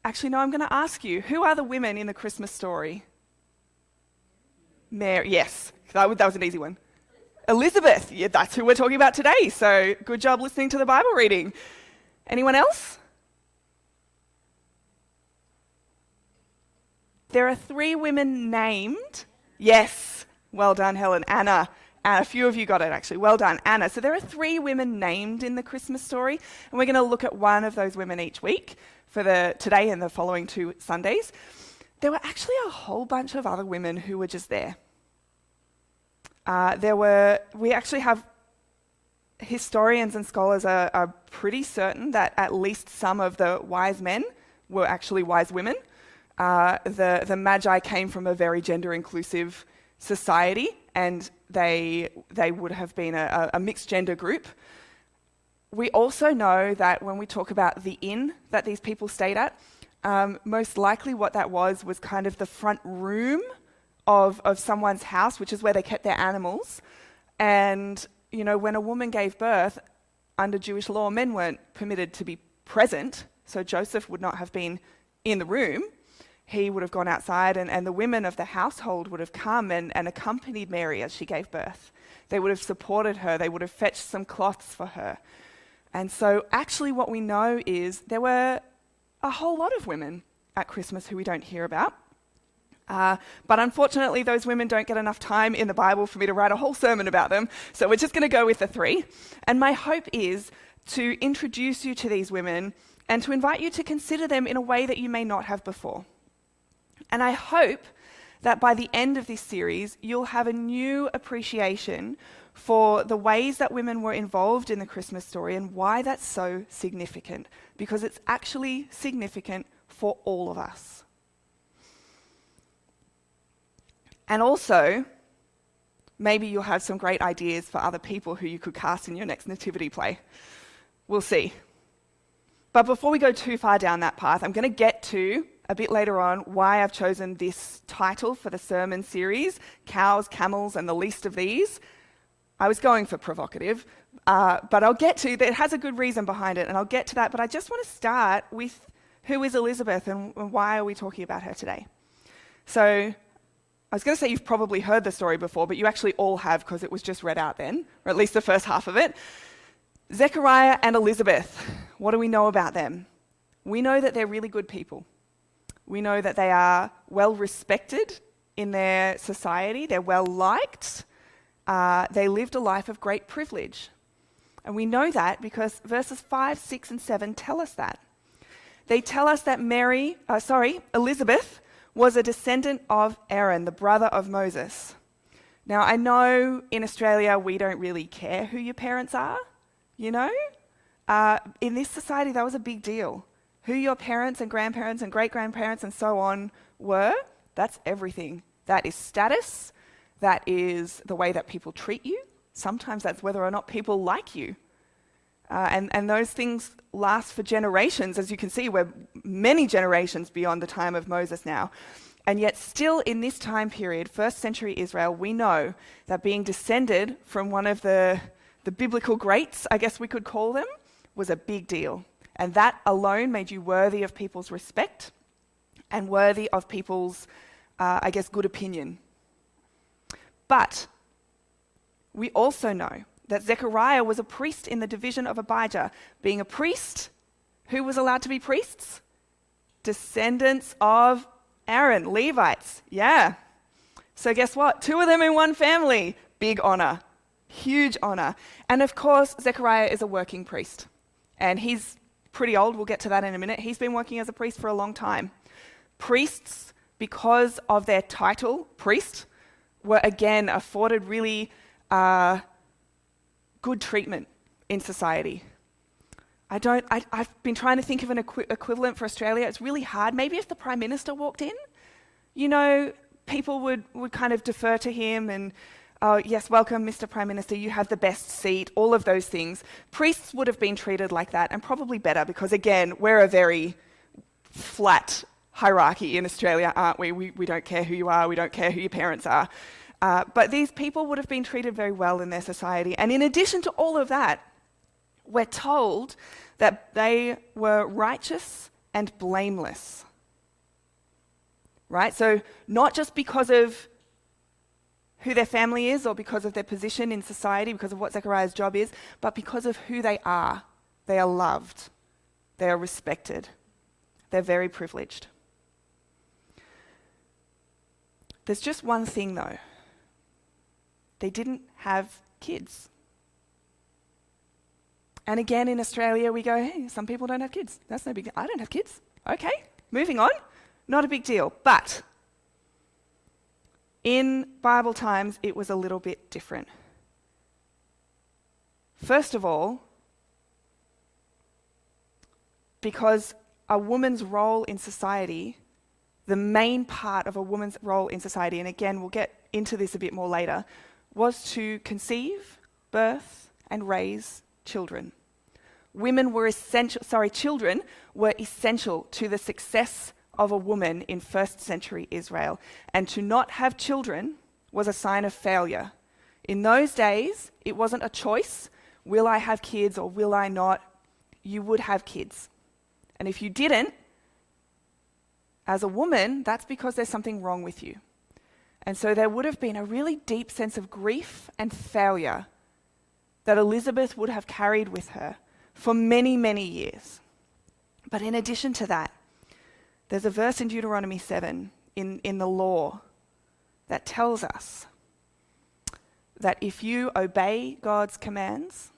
Actually, 0.04 0.30
no, 0.30 0.40
I'm 0.40 0.50
going 0.52 0.62
to 0.62 0.74
ask 0.74 1.04
you 1.04 1.22
who 1.22 1.44
are 1.44 1.56
the 1.56 1.64
women 1.64 1.98
in 1.98 2.08
the 2.08 2.14
Christmas 2.14 2.52
story? 2.52 3.06
Mary, 4.90 5.30
yes, 5.30 5.72
that, 5.94 6.10
was 6.10 6.36
an 6.36 6.44
easy 6.44 6.58
one. 6.58 6.78
Elizabeth, 7.48 8.12
yeah, 8.12 8.28
that's 8.28 8.56
who 8.56 8.66
we're 8.66 8.76
talking 8.76 8.96
about 8.96 9.14
today. 9.14 9.50
So 9.50 9.96
good 10.04 10.22
job 10.22 10.42
listening 10.42 10.70
to 10.70 10.78
the 10.78 10.86
Bible 10.86 11.12
reading. 11.16 11.54
Anyone 12.28 12.56
else? 12.56 12.98
There 17.30 17.48
are 17.48 17.56
three 17.56 17.96
women 17.96 18.50
named. 18.52 19.26
Yes, 19.58 20.26
well 20.52 20.76
done, 20.76 20.96
Helen. 20.96 21.24
Anna, 21.28 21.70
and 22.04 22.22
a 22.22 22.26
few 22.26 22.48
of 22.48 22.56
you 22.56 22.66
got 22.66 22.82
it 22.82 22.92
actually. 22.92 23.18
Well 23.18 23.38
done, 23.38 23.60
Anna. 23.66 23.90
So 23.90 24.02
there 24.02 24.14
are 24.14 24.20
three 24.20 24.60
women 24.60 25.00
named 25.00 25.44
in 25.44 25.56
the 25.56 25.64
Christmas 25.64 26.02
story, 26.02 26.40
and 26.72 26.80
we're 26.80 26.86
going 26.86 26.96
to 26.96 27.04
look 27.04 27.24
at 27.24 27.36
one 27.36 27.64
of 27.64 27.76
those 27.76 27.96
women 27.96 28.20
each 28.20 28.42
week 28.42 28.76
for 29.08 29.24
the 29.24 29.56
today 29.60 29.90
and 29.90 30.02
the 30.02 30.10
following 30.10 30.48
two 30.48 30.74
Sundays. 30.80 31.32
There 32.00 32.12
were 32.12 32.20
actually 32.24 32.56
a 32.68 32.70
whole 32.70 33.06
bunch 33.06 33.36
of 33.36 33.46
other 33.46 33.66
women 33.66 33.98
who 33.98 34.18
were 34.18 34.28
just 34.28 34.50
there. 34.50 34.78
Uh, 36.46 36.76
there 36.76 36.96
were. 36.96 37.40
We 37.54 37.72
actually 37.72 38.00
have 38.02 38.26
historians 39.40 40.16
and 40.16 40.26
scholars 40.26 40.66
are, 40.66 40.90
are 40.94 41.14
pretty 41.30 41.64
certain 41.64 42.12
that 42.12 42.34
at 42.38 42.54
least 42.54 42.90
some 42.90 43.20
of 43.20 43.38
the 43.38 43.60
wise 43.64 44.02
men 44.02 44.24
were 44.70 44.88
actually 44.88 45.24
wise 45.24 45.52
women. 45.52 45.76
Uh, 46.38 46.80
the 46.84 47.24
the 47.28 47.36
Magi 47.36 47.80
came 47.80 48.08
from 48.08 48.26
a 48.26 48.34
very 48.34 48.62
gender 48.62 48.94
inclusive 48.94 49.66
society, 50.00 50.70
and 50.96 51.30
they, 51.50 52.10
they 52.30 52.52
would 52.52 52.72
have 52.72 52.96
been 52.96 53.16
a, 53.16 53.50
a 53.54 53.60
mixed 53.60 53.90
gender 53.90 54.16
group. 54.16 54.48
We 55.74 55.90
also 55.92 56.32
know 56.32 56.74
that 56.76 57.02
when 57.02 57.18
we 57.18 57.26
talk 57.26 57.52
about 57.52 57.84
the 57.84 57.98
inn 58.02 58.34
that 58.50 58.66
these 58.66 58.80
people 58.80 59.08
stayed 59.08 59.38
at, 59.38 59.58
um, 60.04 60.40
most 60.44 60.78
likely 60.78 61.14
what 61.14 61.34
that 61.34 61.50
was 61.50 61.86
was 61.86 62.00
kind 62.00 62.28
of 62.28 62.38
the 62.38 62.46
front 62.46 62.80
room 62.84 63.42
of, 64.08 64.42
of 64.44 64.60
someone's 64.60 65.04
house, 65.04 65.40
which 65.40 65.54
is 65.54 65.64
where 65.64 65.74
they 65.74 65.84
kept 65.84 66.04
their 66.04 66.20
animals. 66.20 66.82
And, 67.40 68.06
you 68.32 68.44
know, 68.44 68.58
when 68.58 68.76
a 68.76 68.82
woman 68.82 69.12
gave 69.12 69.38
birth, 69.38 69.80
under 70.38 70.58
Jewish 70.58 70.90
law, 70.90 71.10
men 71.10 71.34
weren't 71.34 71.60
permitted 71.74 72.14
to 72.14 72.26
be 72.26 72.40
present, 72.66 73.26
so 73.46 73.64
Joseph 73.64 74.10
would 74.10 74.22
not 74.22 74.38
have 74.38 74.52
been 74.52 74.80
in 75.24 75.40
the 75.40 75.46
room 75.46 75.84
he 76.52 76.70
would 76.70 76.84
have 76.84 76.92
gone 76.92 77.08
outside, 77.08 77.56
and, 77.58 77.70
and 77.70 77.86
the 77.88 77.92
women 77.92 78.26
of 78.26 78.36
the 78.36 78.46
household 78.46 79.08
would 79.08 79.20
have 79.20 79.32
come 79.32 79.72
and, 79.72 79.96
and 79.96 80.08
accompanied 80.08 80.70
Mary 80.70 81.02
as 81.02 81.14
she 81.16 81.26
gave 81.26 81.50
birth. 81.50 81.92
They 82.30 82.40
would 82.40 82.50
have 82.50 82.62
supported 82.62 83.18
her, 83.18 83.38
they 83.38 83.50
would 83.50 83.62
have 83.62 83.72
fetched 83.72 84.04
some 84.04 84.26
cloths 84.26 84.76
for 84.76 84.88
her. 84.88 85.18
And 85.94 86.12
so, 86.12 86.46
actually, 86.52 86.92
what 86.92 87.10
we 87.10 87.22
know 87.22 87.62
is 87.66 88.02
there 88.02 88.22
were 88.22 88.60
a 89.24 89.30
whole 89.30 89.58
lot 89.58 89.76
of 89.78 89.88
women 89.88 90.24
at 90.56 90.68
Christmas 90.68 91.08
who 91.08 91.16
we 91.16 91.24
don't 91.24 91.44
hear 91.44 91.64
about. 91.64 91.94
Uh, 92.88 93.16
but 93.48 93.60
unfortunately, 93.60 94.22
those 94.24 94.46
women 94.46 94.68
don't 94.68 94.88
get 94.88 94.98
enough 94.98 95.20
time 95.20 95.56
in 95.56 95.68
the 95.68 95.74
Bible 95.74 96.06
for 96.06 96.20
me 96.20 96.26
to 96.26 96.34
write 96.34 96.52
a 96.52 96.58
whole 96.58 96.74
sermon 96.74 97.08
about 97.08 97.30
them. 97.30 97.48
So 97.72 97.88
we're 97.88 97.96
just 97.96 98.14
going 98.14 98.24
to 98.24 98.28
go 98.28 98.46
with 98.46 98.60
the 98.60 98.68
three. 98.68 99.06
And 99.46 99.60
my 99.60 99.72
hope 99.72 100.08
is 100.12 100.52
to 100.88 101.18
introduce 101.22 101.86
you 101.86 101.96
to 101.96 102.10
these 102.10 102.32
women 102.32 102.74
and 103.08 103.24
to 103.24 103.32
invite 103.32 103.62
you 103.62 103.70
to 103.70 103.84
consider 103.84 104.28
them 104.28 104.46
in 104.46 104.58
a 104.58 104.62
way 104.62 104.86
that 104.86 104.98
you 104.98 105.08
may 105.08 105.24
not 105.24 105.46
have 105.46 105.64
before. 105.64 106.06
And 107.12 107.22
I 107.22 107.32
hope 107.32 107.84
that 108.42 108.60
by 108.60 108.74
the 108.74 108.90
end 108.94 109.18
of 109.18 109.28
this 109.28 109.42
series, 109.42 109.98
you'll 110.02 110.26
have 110.26 110.48
a 110.48 110.54
new 110.54 111.10
appreciation 111.14 112.18
for 112.54 113.04
the 113.04 113.18
ways 113.18 113.58
that 113.58 113.72
women 113.72 114.02
were 114.02 114.14
involved 114.14 114.70
in 114.70 114.80
the 114.80 114.86
Christmas 114.86 115.26
story 115.26 115.56
and 115.56 115.74
why 115.74 116.02
that's 116.02 116.26
so 116.26 116.66
significant, 116.70 117.48
because 117.78 118.04
it's 118.04 118.20
actually 118.28 118.88
significant 118.92 119.66
for 119.88 120.18
all 120.26 120.50
of 120.50 120.58
us. 120.58 121.04
And 124.28 124.42
also, 124.42 125.06
maybe 126.18 126.48
you'll 126.48 126.64
have 126.64 126.82
some 126.82 126.98
great 126.98 127.22
ideas 127.22 127.66
for 127.66 127.80
other 127.80 128.00
people 128.00 128.36
who 128.36 128.48
you 128.48 128.60
could 128.60 128.74
cast 128.74 129.08
in 129.08 129.16
your 129.16 129.26
next 129.26 129.48
nativity 129.48 129.90
play. 129.90 130.20
We'll 131.08 131.22
see. 131.22 131.54
But 132.74 132.86
before 132.86 133.12
we 133.12 133.20
go 133.20 133.32
too 133.32 133.58
far 133.58 133.78
down 133.78 134.00
that 134.00 134.16
path, 134.18 134.44
I'm 134.44 134.54
going 134.54 134.64
to 134.64 134.76
get 134.76 135.04
to 135.04 135.46
a 135.72 135.76
bit 135.76 135.90
later 135.90 136.20
on 136.20 136.40
why 136.40 136.84
I've 136.84 136.92
chosen 136.92 137.36
this 137.36 137.82
title 137.88 138.36
for 138.36 138.50
the 138.50 138.58
sermon 138.58 139.04
series 139.04 139.58
Cows, 139.86 140.28
Camels, 140.28 140.76
and 140.76 140.88
the 140.88 140.94
Least 140.94 141.26
of 141.26 141.34
These. 141.34 141.80
I 142.60 142.68
was 142.68 142.80
going 142.80 143.06
for 143.06 143.18
provocative, 143.18 143.86
uh, 144.28 144.60
but 144.70 144.84
I'll 144.84 144.94
get 144.94 145.16
to 145.18 145.38
that. 145.38 145.48
It 145.48 145.54
has 145.54 145.72
a 145.72 145.78
good 145.78 145.98
reason 145.98 146.26
behind 146.26 146.58
it, 146.58 146.68
and 146.68 146.78
I'll 146.78 146.84
get 146.84 147.08
to 147.08 147.16
that. 147.16 147.32
But 147.32 147.40
I 147.40 147.48
just 147.48 147.70
want 147.70 147.84
to 147.84 147.90
start 147.90 148.44
with 148.52 148.86
who 149.24 149.42
is 149.44 149.56
Elizabeth 149.56 150.10
and, 150.10 150.34
and 150.36 150.52
why 150.52 150.78
are 150.78 150.84
we 150.84 150.94
talking 150.94 151.24
about 151.24 151.42
her 151.44 151.54
today? 151.54 151.88
So 152.66 152.84
I 152.84 153.96
was 153.96 154.04
going 154.04 154.16
to 154.16 154.20
say 154.20 154.28
you've 154.28 154.44
probably 154.44 154.82
heard 154.82 155.06
the 155.06 155.12
story 155.12 155.38
before, 155.38 155.68
but 155.68 155.78
you 155.78 155.86
actually 155.86 156.14
all 156.14 156.38
have 156.38 156.66
because 156.66 156.84
it 156.84 156.92
was 156.92 157.02
just 157.02 157.24
read 157.24 157.38
out 157.38 157.58
then, 157.58 157.86
or 158.04 158.10
at 158.10 158.18
least 158.18 158.34
the 158.34 158.42
first 158.42 158.66
half 158.66 158.88
of 158.88 158.98
it. 158.98 159.16
Zechariah 160.14 160.78
and 160.84 160.98
Elizabeth, 160.98 161.66
what 161.98 162.12
do 162.12 162.20
we 162.20 162.28
know 162.28 162.48
about 162.48 162.74
them? 162.74 163.06
We 163.64 163.82
know 163.82 164.02
that 164.02 164.14
they're 164.14 164.28
really 164.28 164.50
good 164.50 164.68
people. 164.68 165.06
We 165.86 166.02
know 166.02 166.22
that 166.22 166.36
they 166.36 166.52
are 166.52 166.92
well 167.10 167.36
respected 167.36 168.20
in 168.58 168.72
their 168.72 169.18
society, 169.18 169.86
they're 169.86 170.02
well 170.02 170.26
liked, 170.26 171.06
uh, 171.68 172.08
they 172.12 172.28
lived 172.28 172.56
a 172.56 172.60
life 172.60 172.90
of 172.90 173.00
great 173.00 173.28
privilege. 173.28 173.90
And 174.64 174.76
we 174.76 174.86
know 174.86 175.12
that 175.12 175.42
because 175.42 175.82
verses 175.86 176.22
5, 176.22 176.60
6, 176.60 176.92
and 176.92 177.02
7 177.02 177.34
tell 177.34 177.60
us 177.60 177.74
that. 177.74 178.00
They 178.88 179.02
tell 179.02 179.28
us 179.28 179.42
that 179.44 179.60
Mary, 179.60 180.18
uh, 180.28 180.40
sorry, 180.40 180.82
Elizabeth 180.94 181.62
was 181.96 182.16
a 182.16 182.24
descendant 182.24 182.82
of 182.90 183.18
Aaron, 183.30 183.66
the 183.66 183.72
brother 183.72 184.08
of 184.08 184.30
Moses. 184.30 184.96
Now, 185.66 185.82
I 185.82 185.96
know 185.96 186.64
in 186.72 186.84
Australia 186.84 187.38
we 187.38 187.58
don't 187.58 187.80
really 187.80 188.06
care 188.06 188.46
who 188.46 188.58
your 188.58 188.74
parents 188.74 189.14
are, 189.14 189.38
you 189.98 190.12
know? 190.12 190.32
Uh, 191.08 191.40
in 191.60 191.74
this 191.74 191.90
society, 191.90 192.32
that 192.32 192.44
was 192.44 192.56
a 192.56 192.60
big 192.60 192.82
deal 192.82 193.26
who 193.64 193.74
your 193.74 193.96
parents 193.96 194.42
and 194.42 194.50
grandparents 194.50 195.02
and 195.02 195.12
great 195.12 195.32
grandparents 195.32 195.84
and 195.84 195.94
so 195.94 196.20
on 196.20 196.52
were, 196.80 197.14
that's 197.56 197.80
everything. 197.86 198.44
That 198.66 198.86
is 198.86 198.96
status, 198.96 199.74
that 200.20 200.44
is 200.46 201.02
the 201.06 201.16
way 201.16 201.32
that 201.32 201.48
people 201.48 201.72
treat 201.72 202.06
you. 202.06 202.22
Sometimes 202.54 203.04
that's 203.04 203.24
whether 203.24 203.44
or 203.44 203.52
not 203.52 203.68
people 203.68 204.04
like 204.04 204.36
you. 204.36 204.56
Uh, 205.50 205.68
and, 205.70 205.90
and 205.94 206.10
those 206.10 206.32
things 206.32 206.76
last 206.94 207.34
for 207.34 207.44
generations, 207.44 208.18
as 208.18 208.32
you 208.32 208.38
can 208.38 208.50
see, 208.50 208.70
we're 208.70 208.88
many 209.24 209.68
generations 209.68 210.30
beyond 210.30 210.62
the 210.64 210.68
time 210.68 210.96
of 210.96 211.08
Moses 211.08 211.46
now. 211.46 211.72
And 212.26 212.40
yet, 212.40 212.56
still 212.56 213.00
in 213.00 213.20
this 213.20 213.40
time 213.40 213.70
period, 213.70 214.10
first 214.10 214.38
century 214.38 214.78
Israel, 214.78 215.14
we 215.14 215.34
know 215.34 215.74
that 216.06 216.24
being 216.24 216.44
descended 216.44 217.18
from 217.26 217.50
one 217.50 217.68
of 217.68 217.82
the, 217.82 218.22
the 218.64 218.72
biblical 218.72 219.16
greats, 219.18 219.66
I 219.72 219.78
guess 219.78 220.00
we 220.00 220.08
could 220.08 220.24
call 220.24 220.54
them, 220.54 220.68
was 221.16 221.30
a 221.30 221.36
big 221.36 221.68
deal. 221.68 222.06
And 222.42 222.56
that 222.56 222.82
alone 222.88 223.32
made 223.32 223.52
you 223.52 223.62
worthy 223.62 224.02
of 224.02 224.16
people's 224.16 224.50
respect 224.50 225.12
and 225.92 226.10
worthy 226.10 226.50
of 226.50 226.68
people's, 226.68 227.28
uh, 227.78 228.00
I 228.02 228.10
guess, 228.10 228.30
good 228.30 228.46
opinion. 228.46 228.98
But 230.48 230.88
we 232.16 232.32
also 232.32 232.74
know 232.74 233.04
that 233.28 233.44
Zechariah 233.44 234.04
was 234.04 234.18
a 234.18 234.24
priest 234.24 234.68
in 234.68 234.80
the 234.80 234.88
division 234.88 235.28
of 235.28 235.38
Abijah. 235.38 235.92
Being 236.24 236.42
a 236.42 236.46
priest, 236.46 237.12
who 237.68 237.84
was 237.84 237.96
allowed 237.96 238.24
to 238.24 238.30
be 238.30 238.40
priests? 238.40 239.02
Descendants 239.84 240.74
of 240.82 241.28
Aaron, 241.68 242.12
Levites. 242.12 242.82
Yeah. 242.90 243.36
So, 244.16 244.34
guess 244.34 244.56
what? 244.56 244.82
Two 244.82 245.00
of 245.00 245.06
them 245.06 245.22
in 245.22 245.36
one 245.36 245.54
family. 245.54 246.18
Big 246.40 246.60
honor. 246.64 247.02
Huge 247.48 247.98
honor. 248.02 248.34
And 248.68 248.82
of 248.82 248.96
course, 248.96 249.36
Zechariah 249.40 249.90
is 249.90 250.02
a 250.02 250.08
working 250.08 250.44
priest. 250.44 250.88
And 251.38 251.60
he's 251.60 251.98
pretty 252.32 252.56
old. 252.56 252.76
We'll 252.76 252.86
get 252.86 253.00
to 253.02 253.10
that 253.10 253.24
in 253.24 253.34
a 253.34 253.38
minute. 253.38 253.60
He's 253.60 253.78
been 253.78 253.94
working 253.94 254.20
as 254.20 254.30
a 254.30 254.34
priest 254.34 254.60
for 254.60 254.68
a 254.68 254.74
long 254.74 254.94
time. 254.94 255.32
Priests, 255.98 256.74
because 256.98 257.60
of 257.70 257.86
their 257.86 258.02
title, 258.02 258.68
priest, 258.78 259.26
were 259.84 260.02
again 260.04 260.50
afforded 260.50 261.06
really 261.06 261.52
uh, 261.90 262.40
good 263.62 263.82
treatment 263.82 264.28
in 264.70 264.80
society. 264.80 265.44
I 266.50 266.60
don't, 266.60 266.86
I, 266.92 267.04
have 267.14 267.32
been 267.44 267.56
trying 267.56 267.78
to 267.78 267.84
think 267.84 268.04
of 268.04 268.10
an 268.10 268.20
equi- 268.20 268.46
equivalent 268.50 268.98
for 268.98 269.06
Australia. 269.06 269.48
It's 269.48 269.62
really 269.62 269.84
hard. 269.84 270.14
Maybe 270.14 270.38
if 270.38 270.48
the 270.48 270.56
Prime 270.56 270.80
Minister 270.80 271.14
walked 271.14 271.42
in, 271.42 271.54
you 272.34 272.50
know, 272.50 272.92
people 273.26 273.62
would, 273.62 273.84
would 273.94 274.12
kind 274.12 274.34
of 274.34 274.44
defer 274.44 274.78
to 274.80 274.92
him 274.92 275.30
and, 275.30 275.54
oh, 276.02 276.18
yes, 276.18 276.50
welcome, 276.50 276.86
Mr. 276.86 277.10
Prime 277.10 277.28
Minister, 277.28 277.56
you 277.56 277.70
have 277.70 277.88
the 277.88 277.98
best 277.98 278.30
seat, 278.30 278.72
all 278.76 278.94
of 278.94 279.06
those 279.06 279.28
things. 279.28 279.64
Priests 279.92 280.34
would 280.34 280.48
have 280.48 280.60
been 280.60 280.76
treated 280.76 281.12
like 281.12 281.32
that 281.32 281.52
and 281.52 281.62
probably 281.62 281.98
better 281.98 282.26
because, 282.26 282.52
again, 282.52 282.94
we're 283.00 283.20
a 283.20 283.28
very 283.28 283.76
flat 284.50 285.24
hierarchy 285.52 286.18
in 286.18 286.26
Australia, 286.26 286.74
aren't 286.76 286.98
we? 286.98 287.12
We, 287.12 287.32
we 287.32 287.46
don't 287.46 287.66
care 287.66 287.84
who 287.84 287.96
you 287.96 288.10
are, 288.10 288.28
we 288.28 288.36
don't 288.36 288.52
care 288.52 288.72
who 288.72 288.80
your 288.80 288.90
parents 288.90 289.26
are. 289.26 289.48
Uh, 290.02 290.24
but 290.34 290.50
these 290.50 290.72
people 290.72 291.06
would 291.06 291.20
have 291.20 291.28
been 291.28 291.44
treated 291.44 291.76
very 291.76 291.92
well 291.92 292.22
in 292.22 292.32
their 292.32 292.42
society. 292.42 292.98
And 292.98 293.12
in 293.12 293.22
addition 293.22 293.62
to 293.64 293.70
all 293.72 293.98
of 293.98 294.08
that, 294.08 294.44
we're 295.26 295.46
told 295.46 296.16
that 296.58 296.94
they 296.96 297.38
were 297.54 297.86
righteous 297.86 298.72
and 298.94 299.16
blameless. 299.20 300.04
Right? 301.90 302.14
So, 302.14 302.42
not 302.68 302.96
just 302.96 303.14
because 303.14 303.52
of 303.52 303.88
who 305.22 305.34
their 305.34 305.46
family 305.46 305.90
is 305.90 306.06
or 306.06 306.16
because 306.16 306.46
of 306.46 306.54
their 306.54 306.64
position 306.64 307.12
in 307.12 307.22
society, 307.22 307.74
because 307.74 307.92
of 307.92 308.00
what 308.00 308.14
Zechariah's 308.14 308.54
job 308.54 308.76
is, 308.76 308.92
but 309.20 309.36
because 309.36 309.66
of 309.66 309.78
who 309.78 310.02
they 310.02 310.20
are. 310.26 310.64
They 311.08 311.20
are 311.20 311.28
loved, 311.28 311.90
they 312.58 312.70
are 312.70 312.78
respected, 312.78 313.50
they're 314.30 314.42
very 314.42 314.70
privileged. 314.70 315.28
There's 318.46 318.62
just 318.62 318.84
one 318.84 319.06
thing 319.06 319.36
though 319.36 319.58
they 321.20 321.30
didn't 321.30 321.62
have 321.78 322.20
kids. 322.40 322.90
And 325.28 325.40
again, 325.40 325.68
in 325.68 325.80
Australia, 325.80 326.32
we 326.32 326.42
go, 326.42 326.58
hey, 326.58 326.88
some 326.88 327.06
people 327.06 327.28
don't 327.28 327.42
have 327.42 327.52
kids. 327.52 327.80
That's 327.88 328.06
no 328.08 328.14
big 328.14 328.26
deal. 328.26 328.34
I 328.36 328.48
don't 328.48 328.60
have 328.60 328.72
kids. 328.72 329.02
Okay, 329.30 329.66
moving 329.92 330.20
on. 330.20 330.32
Not 330.88 331.06
a 331.06 331.08
big 331.08 331.24
deal. 331.24 331.54
But 331.64 332.02
in 334.04 334.48
Bible 334.62 334.94
times, 334.94 335.40
it 335.44 335.56
was 335.56 335.70
a 335.70 335.76
little 335.76 336.00
bit 336.00 336.30
different. 336.30 336.68
First 338.96 339.34
of 339.34 339.46
all, 339.46 339.84
because 342.82 343.34
a 343.70 343.78
woman's 343.78 344.24
role 344.24 344.64
in 344.66 344.78
society, 344.78 345.58
the 346.26 346.36
main 346.36 346.86
part 346.86 347.28
of 347.28 347.36
a 347.36 347.42
woman's 347.42 347.78
role 347.82 348.08
in 348.08 348.20
society, 348.20 348.60
and 348.60 348.68
again, 348.68 349.00
we'll 349.00 349.10
get 349.10 349.48
into 349.54 349.78
this 349.78 349.96
a 349.96 350.00
bit 350.00 350.14
more 350.14 350.28
later, 350.28 350.66
was 351.14 351.52
to 351.52 351.80
conceive, 351.80 352.60
birth, 352.92 353.50
and 353.70 353.88
raise 353.88 354.44
children. 354.66 355.12
Women 355.94 356.32
were 356.32 356.48
essential, 356.48 357.02
sorry, 357.04 357.30
children 357.30 357.82
were 358.14 358.34
essential 358.40 359.08
to 359.12 359.28
the 359.28 359.38
success 359.38 360.14
of 360.38 360.52
a 360.52 360.58
woman 360.58 361.02
in 361.04 361.20
first 361.20 361.60
century 361.60 362.08
Israel. 362.12 362.60
And 362.94 363.08
to 363.10 363.22
not 363.22 363.52
have 363.52 363.78
children 363.78 364.36
was 364.72 364.88
a 364.88 364.94
sign 364.94 365.26
of 365.26 365.34
failure. 365.34 365.92
In 366.44 366.62
those 366.62 366.94
days, 366.94 367.52
it 367.66 367.76
wasn't 367.76 368.04
a 368.04 368.10
choice 368.10 368.70
will 369.06 369.28
I 369.28 369.38
have 369.38 369.62
kids 369.62 369.98
or 369.98 370.10
will 370.10 370.34
I 370.34 370.48
not? 370.48 370.82
You 371.44 371.62
would 371.64 371.80
have 371.82 372.06
kids. 372.06 372.50
And 373.20 373.28
if 373.28 373.42
you 373.42 373.50
didn't, 373.50 373.94
as 375.68 375.84
a 375.84 375.88
woman, 375.88 376.44
that's 376.44 376.66
because 376.66 376.96
there's 376.96 377.10
something 377.10 377.42
wrong 377.42 377.64
with 377.64 377.82
you. 377.82 377.98
And 378.84 378.98
so 378.98 379.14
there 379.14 379.30
would 379.30 379.46
have 379.46 379.60
been 379.60 379.76
a 379.76 379.86
really 379.86 380.18
deep 380.18 380.50
sense 380.50 380.78
of 380.78 380.90
grief 380.90 381.50
and 381.58 381.72
failure 381.72 382.48
that 383.46 383.58
Elizabeth 383.58 384.18
would 384.18 384.30
have 384.30 384.48
carried 384.48 384.90
with 384.90 385.10
her 385.10 385.38
for 385.74 385.94
many, 385.94 386.36
many 386.36 386.66
years. 386.66 387.20
But 388.10 388.22
in 388.22 388.36
addition 388.36 388.74
to 388.74 388.88
that, 388.88 389.12
there's 390.12 390.26
a 390.26 390.30
verse 390.30 390.60
in 390.60 390.68
Deuteronomy 390.68 391.18
7 391.18 391.72
in, 391.96 392.20
in 392.20 392.38
the 392.38 392.48
law 392.48 393.00
that 393.88 394.06
tells 394.06 394.44
us 394.44 394.86
that 396.38 396.58
if 396.60 396.84
you 396.84 397.10
obey 397.16 397.78
God's 397.80 398.18
commands, 398.18 398.92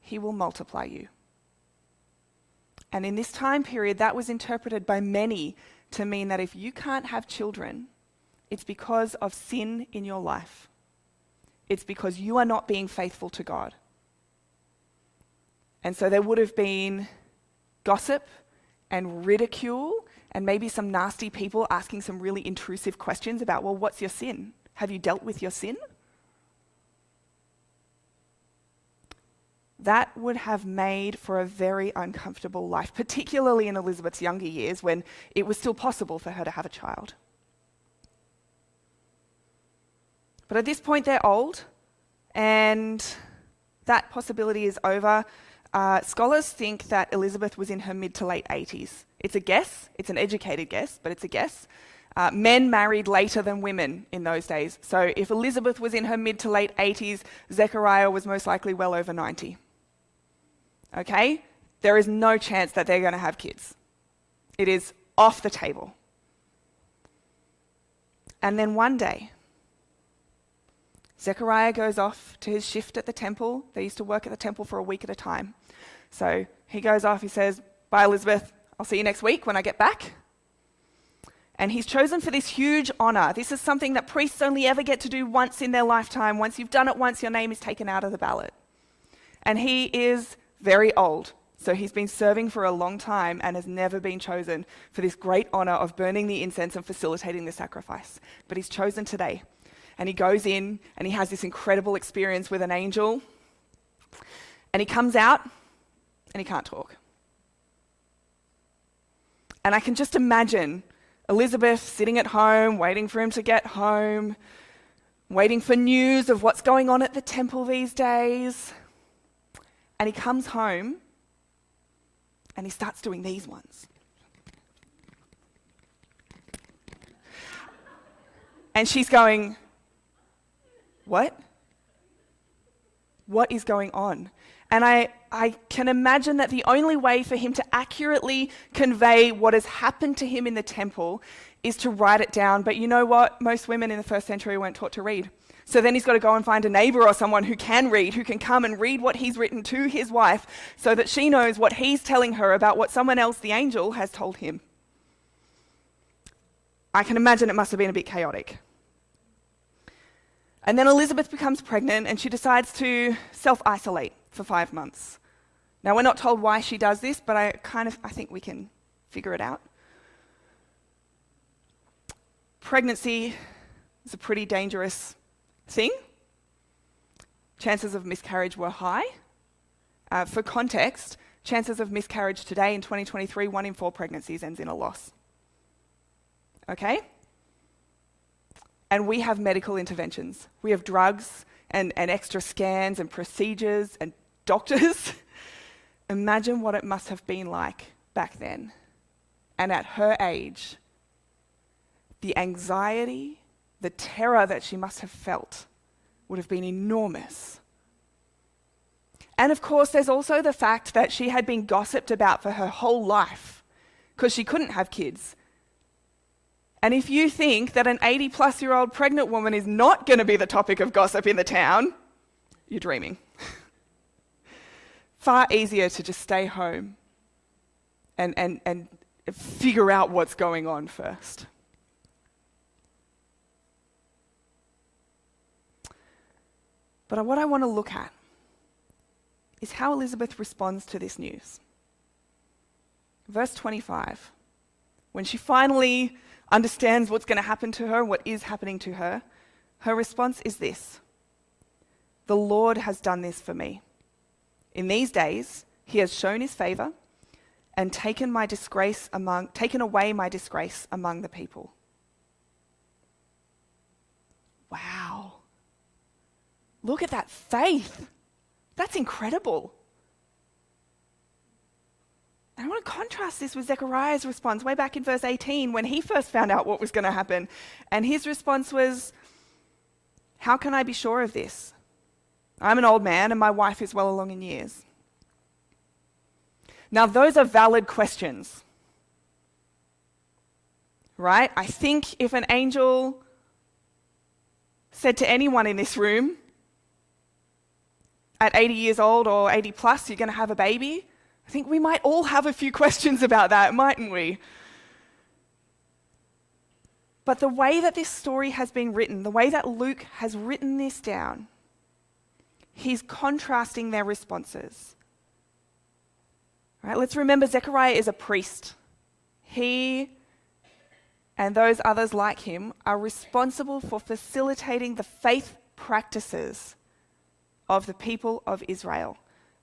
He 0.00 0.16
will 0.16 0.32
multiply 0.32 0.84
you. 0.84 1.08
And 2.92 3.04
in 3.04 3.16
this 3.16 3.32
time 3.32 3.64
period, 3.64 3.98
that 3.98 4.14
was 4.14 4.30
interpreted 4.30 4.86
by 4.86 5.00
many 5.00 5.56
to 5.90 6.04
mean 6.04 6.28
that 6.28 6.38
if 6.38 6.54
you 6.54 6.70
can't 6.70 7.06
have 7.06 7.26
children, 7.26 7.88
it's 8.48 8.62
because 8.62 9.16
of 9.16 9.34
sin 9.34 9.88
in 9.90 10.04
your 10.04 10.20
life. 10.20 10.68
It's 11.68 11.82
because 11.82 12.20
you 12.20 12.36
are 12.36 12.44
not 12.44 12.68
being 12.68 12.86
faithful 12.86 13.30
to 13.30 13.42
God. 13.42 13.74
And 15.82 15.96
so 15.96 16.08
there 16.08 16.22
would 16.22 16.38
have 16.38 16.54
been 16.54 17.08
gossip 17.82 18.28
and 18.88 19.26
ridicule 19.26 20.04
and 20.32 20.44
maybe 20.44 20.68
some 20.68 20.90
nasty 20.90 21.30
people 21.30 21.66
asking 21.70 22.02
some 22.02 22.18
really 22.18 22.46
intrusive 22.46 22.98
questions 22.98 23.40
about, 23.40 23.62
well, 23.62 23.76
what's 23.76 24.00
your 24.00 24.10
sin? 24.10 24.52
Have 24.74 24.90
you 24.90 24.98
dealt 24.98 25.22
with 25.22 25.40
your 25.42 25.50
sin? 25.50 25.76
That 29.78 30.16
would 30.16 30.36
have 30.36 30.66
made 30.66 31.18
for 31.18 31.40
a 31.40 31.46
very 31.46 31.92
uncomfortable 31.94 32.68
life, 32.68 32.92
particularly 32.94 33.68
in 33.68 33.76
Elizabeth's 33.76 34.20
younger 34.20 34.46
years 34.46 34.82
when 34.82 35.04
it 35.34 35.46
was 35.46 35.56
still 35.56 35.74
possible 35.74 36.18
for 36.18 36.32
her 36.32 36.44
to 36.44 36.50
have 36.50 36.66
a 36.66 36.68
child. 36.68 37.14
But 40.48 40.56
at 40.56 40.64
this 40.64 40.80
point, 40.80 41.04
they're 41.04 41.24
old, 41.24 41.64
and 42.34 43.04
that 43.84 44.10
possibility 44.10 44.64
is 44.64 44.78
over. 44.82 45.24
Uh, 45.72 46.00
scholars 46.00 46.48
think 46.48 46.84
that 46.84 47.12
Elizabeth 47.12 47.58
was 47.58 47.70
in 47.70 47.80
her 47.80 47.94
mid 47.94 48.14
to 48.14 48.26
late 48.26 48.46
80s. 48.48 49.04
It's 49.20 49.34
a 49.34 49.40
guess, 49.40 49.88
it's 49.98 50.10
an 50.10 50.18
educated 50.18 50.68
guess, 50.68 51.00
but 51.02 51.12
it's 51.12 51.24
a 51.24 51.28
guess. 51.28 51.66
Uh, 52.16 52.30
men 52.32 52.70
married 52.70 53.06
later 53.06 53.42
than 53.42 53.60
women 53.60 54.06
in 54.12 54.24
those 54.24 54.46
days. 54.46 54.78
So 54.82 55.12
if 55.16 55.30
Elizabeth 55.30 55.78
was 55.78 55.94
in 55.94 56.04
her 56.06 56.16
mid 56.16 56.38
to 56.40 56.50
late 56.50 56.76
80s, 56.76 57.22
Zechariah 57.52 58.10
was 58.10 58.26
most 58.26 58.46
likely 58.46 58.74
well 58.74 58.94
over 58.94 59.12
90. 59.12 59.56
Okay? 60.96 61.44
There 61.80 61.96
is 61.96 62.08
no 62.08 62.38
chance 62.38 62.72
that 62.72 62.86
they're 62.86 63.00
going 63.00 63.12
to 63.12 63.18
have 63.18 63.38
kids. 63.38 63.74
It 64.56 64.68
is 64.68 64.92
off 65.16 65.42
the 65.42 65.50
table. 65.50 65.94
And 68.42 68.58
then 68.58 68.74
one 68.74 68.96
day, 68.96 69.32
Zechariah 71.20 71.72
goes 71.72 71.98
off 71.98 72.36
to 72.40 72.50
his 72.50 72.64
shift 72.64 72.96
at 72.96 73.06
the 73.06 73.12
temple. 73.12 73.64
They 73.74 73.82
used 73.82 73.96
to 73.96 74.04
work 74.04 74.26
at 74.26 74.30
the 74.30 74.36
temple 74.36 74.64
for 74.64 74.78
a 74.78 74.82
week 74.82 75.02
at 75.02 75.10
a 75.10 75.14
time. 75.14 75.54
So 76.10 76.46
he 76.66 76.80
goes 76.80 77.04
off, 77.04 77.22
he 77.22 77.28
says, 77.28 77.60
Bye, 77.90 78.04
Elizabeth. 78.04 78.52
I'll 78.78 78.86
see 78.86 78.98
you 78.98 79.04
next 79.04 79.22
week 79.22 79.46
when 79.46 79.56
I 79.56 79.62
get 79.62 79.76
back. 79.76 80.12
And 81.56 81.72
he's 81.72 81.86
chosen 81.86 82.20
for 82.20 82.30
this 82.30 82.48
huge 82.48 82.90
honor. 83.00 83.32
This 83.32 83.50
is 83.50 83.60
something 83.60 83.94
that 83.94 84.06
priests 84.06 84.40
only 84.40 84.66
ever 84.66 84.84
get 84.84 85.00
to 85.00 85.08
do 85.08 85.26
once 85.26 85.60
in 85.60 85.72
their 85.72 85.82
lifetime. 85.82 86.38
Once 86.38 86.58
you've 86.58 86.70
done 86.70 86.86
it 86.86 86.96
once, 86.96 87.20
your 87.20 87.32
name 87.32 87.50
is 87.50 87.58
taken 87.58 87.88
out 87.88 88.04
of 88.04 88.12
the 88.12 88.18
ballot. 88.18 88.54
And 89.42 89.58
he 89.58 89.86
is 89.86 90.36
very 90.60 90.94
old. 90.96 91.32
So 91.56 91.74
he's 91.74 91.90
been 91.90 92.06
serving 92.06 92.50
for 92.50 92.62
a 92.62 92.70
long 92.70 92.98
time 92.98 93.40
and 93.42 93.56
has 93.56 93.66
never 93.66 93.98
been 93.98 94.20
chosen 94.20 94.64
for 94.92 95.00
this 95.00 95.16
great 95.16 95.48
honor 95.52 95.72
of 95.72 95.96
burning 95.96 96.28
the 96.28 96.44
incense 96.44 96.76
and 96.76 96.86
facilitating 96.86 97.44
the 97.46 97.52
sacrifice. 97.52 98.20
But 98.46 98.56
he's 98.56 98.68
chosen 98.68 99.04
today 99.04 99.42
and 99.98 100.08
he 100.08 100.12
goes 100.12 100.46
in 100.46 100.78
and 100.96 101.08
he 101.08 101.12
has 101.14 101.30
this 101.30 101.42
incredible 101.42 101.96
experience 101.96 102.48
with 102.48 102.62
an 102.62 102.70
angel. 102.70 103.20
And 104.72 104.80
he 104.80 104.86
comes 104.86 105.16
out 105.16 105.42
and 106.32 106.40
he 106.40 106.44
can't 106.44 106.64
talk. 106.64 106.94
And 109.68 109.74
I 109.74 109.80
can 109.80 109.94
just 109.94 110.14
imagine 110.14 110.82
Elizabeth 111.28 111.82
sitting 111.82 112.18
at 112.18 112.28
home, 112.28 112.78
waiting 112.78 113.06
for 113.06 113.20
him 113.20 113.28
to 113.32 113.42
get 113.42 113.66
home, 113.66 114.34
waiting 115.28 115.60
for 115.60 115.76
news 115.76 116.30
of 116.30 116.42
what's 116.42 116.62
going 116.62 116.88
on 116.88 117.02
at 117.02 117.12
the 117.12 117.20
temple 117.20 117.66
these 117.66 117.92
days. 117.92 118.72
And 120.00 120.06
he 120.06 120.12
comes 120.14 120.46
home 120.46 121.02
and 122.56 122.64
he 122.64 122.70
starts 122.70 123.02
doing 123.02 123.22
these 123.22 123.46
ones. 123.46 123.86
And 128.74 128.88
she's 128.88 129.10
going, 129.10 129.58
What? 131.04 131.38
What 133.26 133.52
is 133.52 133.64
going 133.64 133.90
on? 133.90 134.30
And 134.70 134.84
I, 134.84 135.08
I 135.32 135.50
can 135.68 135.88
imagine 135.88 136.36
that 136.38 136.50
the 136.50 136.64
only 136.66 136.96
way 136.96 137.22
for 137.22 137.36
him 137.36 137.52
to 137.54 137.74
accurately 137.74 138.50
convey 138.74 139.32
what 139.32 139.54
has 139.54 139.64
happened 139.66 140.16
to 140.18 140.26
him 140.26 140.46
in 140.46 140.54
the 140.54 140.62
temple 140.62 141.22
is 141.62 141.76
to 141.78 141.90
write 141.90 142.20
it 142.20 142.32
down. 142.32 142.62
But 142.62 142.76
you 142.76 142.86
know 142.86 143.04
what? 143.04 143.40
Most 143.40 143.66
women 143.66 143.90
in 143.90 143.96
the 143.96 144.02
first 144.02 144.26
century 144.26 144.58
weren't 144.58 144.76
taught 144.76 144.92
to 144.92 145.02
read. 145.02 145.30
So 145.64 145.80
then 145.80 145.94
he's 145.94 146.04
got 146.04 146.14
to 146.14 146.18
go 146.18 146.34
and 146.34 146.44
find 146.44 146.64
a 146.64 146.68
neighbor 146.70 147.06
or 147.06 147.12
someone 147.12 147.44
who 147.44 147.54
can 147.54 147.90
read, 147.90 148.14
who 148.14 148.24
can 148.24 148.38
come 148.38 148.64
and 148.64 148.80
read 148.80 149.02
what 149.02 149.16
he's 149.16 149.36
written 149.36 149.62
to 149.64 149.84
his 149.84 150.10
wife 150.10 150.46
so 150.76 150.94
that 150.94 151.08
she 151.10 151.28
knows 151.28 151.58
what 151.58 151.74
he's 151.74 152.02
telling 152.02 152.34
her 152.34 152.54
about 152.54 152.78
what 152.78 152.90
someone 152.90 153.18
else, 153.18 153.38
the 153.38 153.52
angel, 153.52 153.92
has 153.92 154.10
told 154.10 154.38
him. 154.38 154.60
I 156.94 157.02
can 157.04 157.18
imagine 157.18 157.50
it 157.50 157.54
must 157.54 157.70
have 157.70 157.78
been 157.78 157.90
a 157.90 157.92
bit 157.92 158.06
chaotic. 158.06 158.58
And 160.64 160.78
then 160.78 160.86
Elizabeth 160.86 161.30
becomes 161.30 161.60
pregnant 161.60 162.06
and 162.06 162.18
she 162.18 162.28
decides 162.28 162.72
to 162.74 163.16
self 163.32 163.60
isolate 163.66 164.14
for 164.30 164.44
five 164.44 164.72
months. 164.72 165.18
Now, 165.82 165.94
we're 165.94 166.02
not 166.02 166.16
told 166.16 166.40
why 166.40 166.60
she 166.60 166.76
does 166.76 167.00
this, 167.00 167.20
but 167.24 167.36
I 167.36 167.52
kind 167.62 167.88
of 167.88 167.98
I 168.02 168.08
think 168.08 168.30
we 168.30 168.40
can 168.40 168.70
figure 169.10 169.32
it 169.34 169.40
out. 169.40 169.62
Pregnancy 172.60 173.34
is 174.04 174.12
a 174.12 174.18
pretty 174.18 174.44
dangerous 174.44 175.14
thing. 175.66 175.90
Chances 177.58 177.94
of 177.94 178.04
miscarriage 178.04 178.56
were 178.56 178.70
high. 178.70 179.04
Uh, 180.10 180.24
for 180.24 180.42
context, 180.42 181.16
chances 181.44 181.80
of 181.80 181.90
miscarriage 181.90 182.44
today 182.44 182.74
in 182.74 182.80
2023, 182.80 183.48
one 183.48 183.66
in 183.66 183.74
four 183.74 183.90
pregnancies 183.90 184.42
ends 184.42 184.60
in 184.60 184.68
a 184.68 184.74
loss. 184.74 185.12
Okay? 186.68 187.00
And 188.90 189.06
we 189.06 189.20
have 189.20 189.38
medical 189.38 189.76
interventions. 189.76 190.48
We 190.62 190.70
have 190.70 190.84
drugs 190.84 191.44
and, 191.70 191.92
and 191.96 192.10
extra 192.10 192.40
scans 192.40 192.98
and 192.98 193.10
procedures 193.10 193.96
and 194.00 194.12
doctors. 194.46 195.12
Imagine 196.10 196.60
what 196.60 196.74
it 196.74 196.84
must 196.84 197.08
have 197.08 197.26
been 197.26 197.48
like 197.48 197.92
back 198.14 198.38
then. 198.38 198.72
And 199.58 199.72
at 199.72 199.84
her 199.84 200.16
age, 200.20 200.76
the 202.20 202.36
anxiety, 202.36 203.40
the 203.80 203.90
terror 203.90 204.46
that 204.46 204.62
she 204.62 204.76
must 204.76 205.00
have 205.00 205.10
felt 205.10 205.66
would 206.28 206.38
have 206.38 206.48
been 206.48 206.64
enormous. 206.64 207.60
And 209.36 209.52
of 209.52 209.60
course, 209.60 209.90
there's 209.90 210.08
also 210.08 210.42
the 210.42 210.52
fact 210.52 210.94
that 210.94 211.12
she 211.12 211.28
had 211.28 211.46
been 211.46 211.64
gossiped 211.64 212.10
about 212.10 212.42
for 212.42 212.52
her 212.52 212.66
whole 212.66 213.04
life 213.04 213.62
because 214.16 214.34
she 214.34 214.44
couldn't 214.44 214.70
have 214.70 214.90
kids. 214.90 215.36
And 216.82 216.94
if 216.94 217.10
you 217.10 217.28
think 217.28 217.72
that 217.72 217.86
an 217.86 217.98
80 218.02 218.28
plus 218.28 218.62
year 218.62 218.72
old 218.72 218.92
pregnant 218.92 219.28
woman 219.28 219.54
is 219.54 219.66
not 219.66 220.06
going 220.06 220.18
to 220.18 220.24
be 220.24 220.36
the 220.36 220.46
topic 220.46 220.80
of 220.80 220.92
gossip 220.92 221.26
in 221.26 221.36
the 221.36 221.44
town, 221.44 221.92
you're 222.68 222.80
dreaming. 222.80 223.16
Far 225.18 225.46
easier 225.50 225.88
to 225.88 226.02
just 226.02 226.20
stay 226.20 226.46
home 226.46 226.96
and, 228.16 228.34
and, 228.36 228.60
and 228.64 228.88
figure 229.32 229.90
out 229.90 230.10
what's 230.10 230.34
going 230.34 230.66
on 230.66 230.86
first. 230.86 231.46
But 237.08 237.24
what 237.24 237.38
I 237.38 237.46
want 237.46 237.62
to 237.62 237.66
look 237.66 237.92
at 237.92 238.12
is 239.60 239.72
how 239.72 239.92
Elizabeth 239.92 240.38
responds 240.38 240.84
to 240.86 240.98
this 240.98 241.18
news. 241.18 241.58
Verse 243.28 243.54
25, 243.54 244.30
when 245.12 245.24
she 245.24 245.36
finally 245.36 246.16
understands 246.50 247.10
what's 247.10 247.24
going 247.24 247.36
to 247.36 247.42
happen 247.42 247.72
to 247.72 247.86
her, 247.88 248.04
what 248.04 248.22
is 248.24 248.44
happening 248.44 248.78
to 248.80 248.94
her, 248.94 249.22
her 249.80 249.94
response 249.94 250.40
is 250.44 250.56
this 250.56 251.00
The 252.26 252.36
Lord 252.36 252.78
has 252.78 253.00
done 253.00 253.20
this 253.20 253.40
for 253.40 253.54
me. 253.54 253.82
In 254.72 254.88
these 254.88 255.10
days, 255.10 255.64
he 255.84 255.98
has 255.98 256.12
shown 256.12 256.40
his 256.40 256.54
favor 256.54 256.92
and 257.74 257.92
taken 257.92 258.30
my 258.30 258.46
disgrace 258.46 259.08
among 259.12 259.48
taken 259.48 259.80
away 259.80 260.12
my 260.12 260.28
disgrace 260.28 260.86
among 260.90 261.22
the 261.22 261.28
people. 261.28 261.72
Wow. 264.70 265.34
Look 266.82 267.02
at 267.02 267.10
that 267.10 267.30
faith. 267.30 268.08
That's 268.76 268.96
incredible. 268.96 269.74
And 272.58 272.66
I 272.66 272.68
want 272.68 272.84
to 272.84 272.90
contrast 272.90 273.38
this 273.38 273.54
with 273.54 273.68
Zechariah's 273.68 274.26
response 274.26 274.64
way 274.64 274.74
back 274.74 274.96
in 274.96 275.04
verse 275.04 275.22
18 275.22 275.72
when 275.72 275.84
he 275.84 276.00
first 276.00 276.28
found 276.28 276.50
out 276.50 276.66
what 276.66 276.80
was 276.80 276.90
going 276.90 277.04
to 277.04 277.12
happen. 277.12 277.48
And 277.92 278.04
his 278.04 278.26
response 278.26 278.72
was, 278.72 279.12
How 280.38 280.56
can 280.56 280.74
I 280.74 280.82
be 280.82 280.92
sure 280.92 281.22
of 281.22 281.32
this? 281.32 281.72
I'm 282.60 282.76
an 282.76 282.84
old 282.84 283.04
man 283.04 283.30
and 283.30 283.38
my 283.38 283.52
wife 283.52 283.80
is 283.80 283.94
well 283.94 284.10
along 284.10 284.32
in 284.32 284.42
years. 284.42 284.82
Now, 286.90 287.06
those 287.06 287.36
are 287.36 287.44
valid 287.44 287.86
questions. 287.86 288.64
Right? 291.16 291.52
I 291.56 291.66
think 291.66 292.16
if 292.18 292.32
an 292.32 292.44
angel 292.48 293.22
said 294.90 295.16
to 295.18 295.30
anyone 295.30 295.68
in 295.68 295.76
this 295.76 295.96
room, 295.96 296.36
at 298.40 298.56
80 298.56 298.74
years 298.74 298.98
old 298.98 299.28
or 299.28 299.48
80 299.48 299.72
plus, 299.72 300.08
you're 300.08 300.16
going 300.16 300.28
to 300.28 300.34
have 300.34 300.50
a 300.50 300.56
baby, 300.56 301.07
I 301.48 301.50
think 301.50 301.66
we 301.66 301.78
might 301.78 302.02
all 302.04 302.24
have 302.24 302.44
a 302.44 302.52
few 302.52 302.70
questions 302.70 303.22
about 303.22 303.48
that, 303.48 303.72
mightn't 303.74 304.12
we? 304.12 304.36
But 307.24 307.40
the 307.40 307.48
way 307.48 307.80
that 307.80 307.94
this 307.94 308.08
story 308.08 308.50
has 308.50 308.70
been 308.70 308.92
written, 308.92 309.22
the 309.22 309.30
way 309.30 309.48
that 309.48 309.66
Luke 309.66 310.02
has 310.16 310.36
written 310.36 310.76
this 310.76 311.00
down, 311.00 311.46
he's 312.74 313.00
contrasting 313.00 313.90
their 313.90 314.04
responses. 314.04 314.94
Right, 316.82 316.98
let's 316.98 317.16
remember 317.16 317.46
Zechariah 317.46 317.94
is 317.94 318.08
a 318.08 318.12
priest. 318.12 318.74
He 319.42 320.10
and 321.38 321.54
those 321.54 321.80
others 321.82 322.12
like 322.12 322.40
him 322.40 322.74
are 322.84 322.98
responsible 322.98 323.80
for 323.80 324.00
facilitating 324.00 324.96
the 324.96 325.02
faith 325.02 325.56
practices 325.76 326.74
of 327.70 327.86
the 327.86 327.94
people 327.94 328.42
of 328.46 328.62
Israel. 328.68 329.16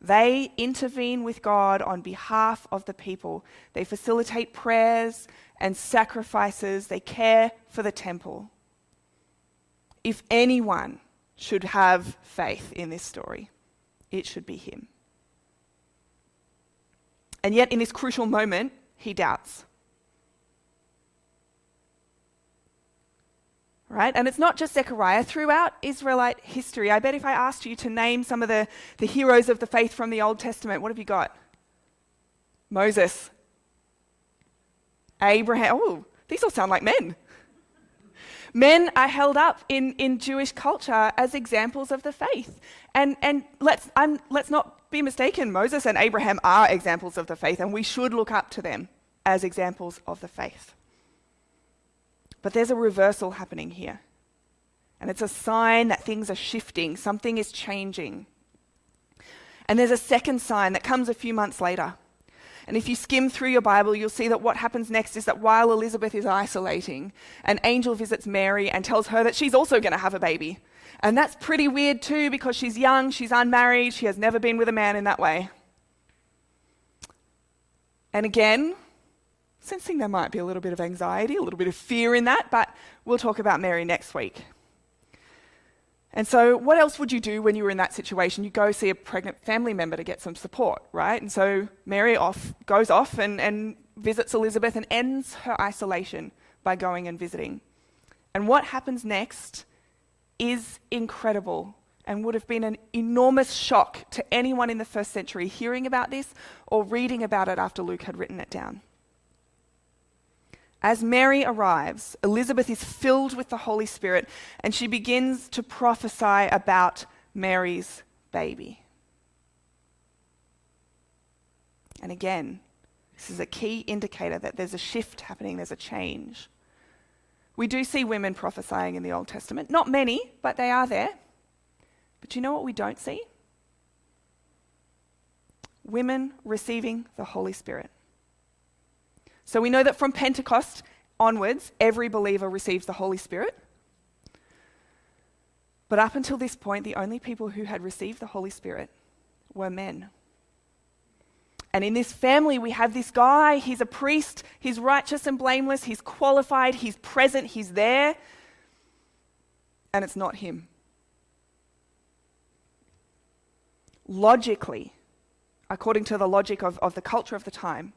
They 0.06 0.52
intervene 0.56 1.24
with 1.24 1.41
God 1.41 1.82
on 1.82 2.02
behalf 2.02 2.68
of 2.72 2.86
the 2.86 2.94
people. 2.94 3.44
They 3.74 3.84
facilitate 3.84 4.54
prayers 4.54 5.28
and 5.60 5.76
sacrifices. 5.76 6.88
They 6.88 7.00
care 7.00 7.52
for 7.70 7.82
the 7.82 7.91
temple. 7.91 8.52
If 10.04 10.22
anyone 10.30 11.00
should 11.36 11.63
have 11.63 12.18
faith 12.22 12.72
in 12.74 12.91
this 12.91 13.02
story, 13.02 13.50
it 14.12 14.28
should 14.28 14.46
be 14.46 14.58
him. 14.58 14.89
And 17.44 17.56
yet, 17.56 17.72
in 17.72 17.80
this 17.80 17.91
crucial 17.91 18.28
moment, 18.28 18.74
he 18.96 19.13
doubts. 19.15 19.65
Right? 23.95 24.13
And 24.13 24.27
it's 24.27 24.38
not 24.38 24.58
just 24.58 24.73
Zechariah. 24.73 25.23
Throughout 25.23 25.73
Israelite 25.81 26.41
history, 26.41 26.91
I 26.91 26.99
bet 26.99 27.15
if 27.15 27.23
I 27.23 27.31
asked 27.31 27.65
you 27.65 27.77
to 27.77 27.89
name 27.89 28.25
some 28.25 28.43
of 28.43 28.49
the, 28.49 28.67
the 28.97 29.05
heroes 29.05 29.47
of 29.47 29.60
the 29.60 29.65
faith 29.65 29.93
from 29.93 30.10
the 30.10 30.21
Old 30.21 30.38
Testament, 30.38 30.81
what 30.81 30.89
have 30.89 30.99
you 30.99 31.05
got? 31.05 31.34
Moses, 32.69 33.29
Abraham. 35.21 35.79
Oh, 35.79 36.05
these 36.27 36.43
all 36.43 36.49
sound 36.49 36.71
like 36.71 36.84
men. 36.84 37.15
Men 38.53 38.91
are 38.97 39.08
held 39.08 39.38
up 39.38 39.62
in, 39.69 39.93
in 39.93 40.19
Jewish 40.19 40.51
culture 40.51 41.13
as 41.17 41.34
examples 41.34 41.89
of 41.89 42.03
the 42.03 42.12
faith. 42.12 42.60
And, 42.93 43.15
and 43.21 43.45
let's, 43.62 43.89
I'm, 43.95 44.19
let's 44.29 44.49
not 44.49 44.89
be 44.91 45.01
mistaken, 45.01 45.53
Moses 45.53 45.86
and 45.86 45.97
Abraham 45.97 46.41
are 46.43 46.69
examples 46.69 47.17
of 47.17 47.27
the 47.27 47.38
faith, 47.38 47.62
and 47.62 47.71
we 47.71 47.84
should 47.84 48.13
look 48.13 48.31
up 48.31 48.49
to 48.51 48.62
them 48.62 48.89
as 49.25 49.45
examples 49.45 50.01
of 50.05 50.19
the 50.19 50.27
faith. 50.27 50.73
But 52.45 52.53
there's 52.53 52.69
a 52.69 52.75
reversal 52.75 53.31
happening 53.31 53.71
here. 53.71 54.01
And 55.01 55.10
it's 55.10 55.23
a 55.23 55.27
sign 55.27 55.88
that 55.88 56.03
things 56.03 56.29
are 56.29 56.36
shifting, 56.36 56.95
something 56.95 57.39
is 57.39 57.51
changing. 57.51 58.27
And 59.67 59.79
there's 59.79 59.89
a 59.89 59.97
second 59.97 60.43
sign 60.43 60.73
that 60.73 60.84
comes 60.84 61.10
a 61.10 61.15
few 61.15 61.34
months 61.34 61.60
later. 61.60 61.95
And 62.67 62.77
if 62.77 62.88
you 62.88 62.95
skim 62.95 63.31
through 63.31 63.49
your 63.49 63.62
Bible, 63.62 63.95
you'll 63.95 64.10
see 64.10 64.27
that 64.27 64.43
what 64.43 64.58
happens 64.58 64.91
next 64.91 65.17
is 65.17 65.25
that 65.25 65.39
while 65.39 65.71
Elizabeth 65.71 66.13
is 66.13 66.27
isolating, 66.27 67.13
an 67.45 67.60
angel 67.63 67.95
visits 67.95 68.27
Mary 68.27 68.69
and 68.69 68.86
tells 68.86 69.08
her 69.08 69.23
that 69.23 69.34
she's 69.34 69.55
also 69.55 69.79
going 69.79 69.93
to 69.93 69.97
have 69.97 70.13
a 70.13 70.19
baby. 70.19 70.60
And 70.99 71.17
that's 71.17 71.36
pretty 71.39 71.67
weird 71.67 72.03
too 72.03 72.29
because 72.29 72.55
she's 72.55 72.77
young, 72.77 73.10
she's 73.10 73.31
unmarried, 73.31 73.95
she 73.95 74.05
has 74.05 74.19
never 74.19 74.38
been 74.38 74.58
with 74.58 74.69
a 74.69 74.71
man 74.71 74.95
in 74.95 75.05
that 75.05 75.17
way. 75.17 75.49
And 78.13 78.23
again, 78.23 78.75
sensing 79.65 79.97
there 79.97 80.08
might 80.08 80.32
be 80.32 80.39
a 80.39 80.45
little 80.45 80.62
bit 80.62 80.73
of 80.73 80.80
anxiety, 80.80 81.36
a 81.36 81.41
little 81.41 81.58
bit 81.58 81.67
of 81.67 81.75
fear 81.75 82.15
in 82.15 82.25
that, 82.25 82.47
but 82.51 82.73
we'll 83.04 83.17
talk 83.17 83.39
about 83.39 83.60
Mary 83.60 83.86
next 83.86 84.13
week. 84.13 84.45
And 86.13 86.25
so, 86.25 86.56
what 86.56 86.78
else 86.78 86.97
would 86.97 87.12
you 87.12 87.19
do 87.19 87.41
when 87.41 87.56
you 87.56 87.63
were 87.63 87.69
in 87.69 87.78
that 87.78 87.93
situation? 87.93 88.45
You 88.45 88.49
go 88.49 88.71
see 88.71 88.89
a 88.89 88.95
pregnant 88.95 89.43
family 89.43 89.73
member 89.73 89.97
to 89.97 90.04
get 90.04 90.21
some 90.21 90.34
support, 90.34 90.82
right? 90.93 91.21
And 91.21 91.30
so, 91.30 91.67
Mary 91.86 92.15
off, 92.15 92.54
goes 92.65 92.89
off 92.89 93.19
and, 93.19 93.41
and 93.41 93.75
visits 93.97 94.34
Elizabeth 94.34 94.78
and 94.78 94.88
ends 94.89 95.34
her 95.36 95.60
isolation 95.60 96.32
by 96.63 96.78
going 96.78 97.10
and 97.10 97.19
visiting. 97.19 97.60
And 98.34 98.47
what 98.47 98.65
happens 98.65 99.04
next 99.04 99.65
is 100.39 100.80
incredible 100.89 101.75
and 102.06 102.23
would 102.23 102.34
have 102.34 102.47
been 102.47 102.63
an 102.63 102.78
enormous 102.93 103.54
shock 103.54 104.10
to 104.12 104.34
anyone 104.34 104.69
in 104.69 104.78
the 104.78 104.86
first 104.86 105.12
century 105.12 105.47
hearing 105.47 105.86
about 105.86 106.12
this 106.12 106.34
or 106.67 106.84
reading 106.84 107.23
about 107.23 107.47
it 107.47 107.58
after 107.58 107.82
Luke 107.82 108.04
had 108.04 108.17
written 108.17 108.39
it 108.39 108.49
down. 108.49 108.82
As 110.86 111.04
Mary 111.04 111.43
arrives, 111.43 112.15
Elizabeth 112.24 112.69
is 112.69 112.84
filled 112.84 113.36
with 113.36 113.50
the 113.50 113.58
Holy 113.58 113.88
Spirit 113.88 114.30
and 114.60 114.71
she 114.71 114.86
begins 114.86 115.50
to 115.50 115.63
prophesy 115.63 116.48
about 116.52 117.08
Mary's 117.34 118.04
baby. 118.32 118.84
And 122.04 122.12
again, 122.12 122.60
this 123.15 123.32
is 123.32 123.39
a 123.39 123.48
key 123.48 123.80
indicator 123.80 124.38
that 124.38 124.58
there's 124.58 124.76
a 124.76 124.78
shift 124.78 125.21
happening, 125.21 125.58
there's 125.58 125.71
a 125.71 125.76
change. 125.76 126.52
We 127.56 127.65
do 127.65 127.84
see 127.84 128.04
women 128.04 128.36
prophesying 128.36 128.93
in 128.93 129.02
the 129.02 129.12
Old 129.12 129.28
Testament. 129.28 129.71
Not 129.71 129.88
many, 129.88 130.34
but 130.43 130.56
they 130.56 130.69
are 130.69 130.86
there. 130.86 131.10
But 132.21 132.36
you 132.36 132.43
know 132.43 132.54
what 132.54 132.63
we 132.63 132.74
don't 132.74 133.00
see? 133.00 133.24
Women 135.84 136.36
receiving 136.43 137.08
the 137.17 137.26
Holy 137.26 137.54
Spirit. 137.54 137.89
So 139.45 139.62
we 139.62 139.69
know 139.69 139.84
that 139.84 139.95
from 139.95 140.12
Pentecost 140.12 140.84
onwards, 141.19 141.71
every 141.79 142.10
believer 142.10 142.49
receives 142.49 142.86
the 142.86 142.93
Holy 142.93 143.17
Spirit. 143.17 143.58
But 145.88 145.99
up 145.99 146.15
until 146.15 146.38
this 146.38 146.55
point, 146.55 146.84
the 146.84 146.95
only 146.95 147.19
people 147.19 147.49
who 147.49 147.63
had 147.63 147.84
received 147.84 148.19
the 148.19 148.27
Holy 148.27 148.49
Spirit 148.49 148.89
were 149.53 149.69
men. 149.69 150.10
And 151.71 151.84
in 151.84 151.93
this 151.93 152.12
family, 152.12 152.58
we 152.58 152.71
have 152.71 152.93
this 152.93 153.12
guy. 153.12 153.58
He's 153.58 153.81
a 153.81 153.86
priest. 153.86 154.43
He's 154.60 154.79
righteous 154.79 155.27
and 155.27 155.38
blameless. 155.38 155.84
He's 155.84 156.01
qualified. 156.01 156.75
He's 156.75 156.95
present. 156.97 157.47
He's 157.47 157.73
there. 157.73 158.15
And 159.93 160.03
it's 160.03 160.15
not 160.15 160.38
him. 160.38 160.67
Logically, 164.08 164.93
according 165.69 166.05
to 166.05 166.17
the 166.17 166.27
logic 166.27 166.63
of, 166.63 166.79
of 166.79 166.95
the 166.95 167.01
culture 167.01 167.36
of 167.36 167.43
the 167.43 167.51
time, 167.51 167.93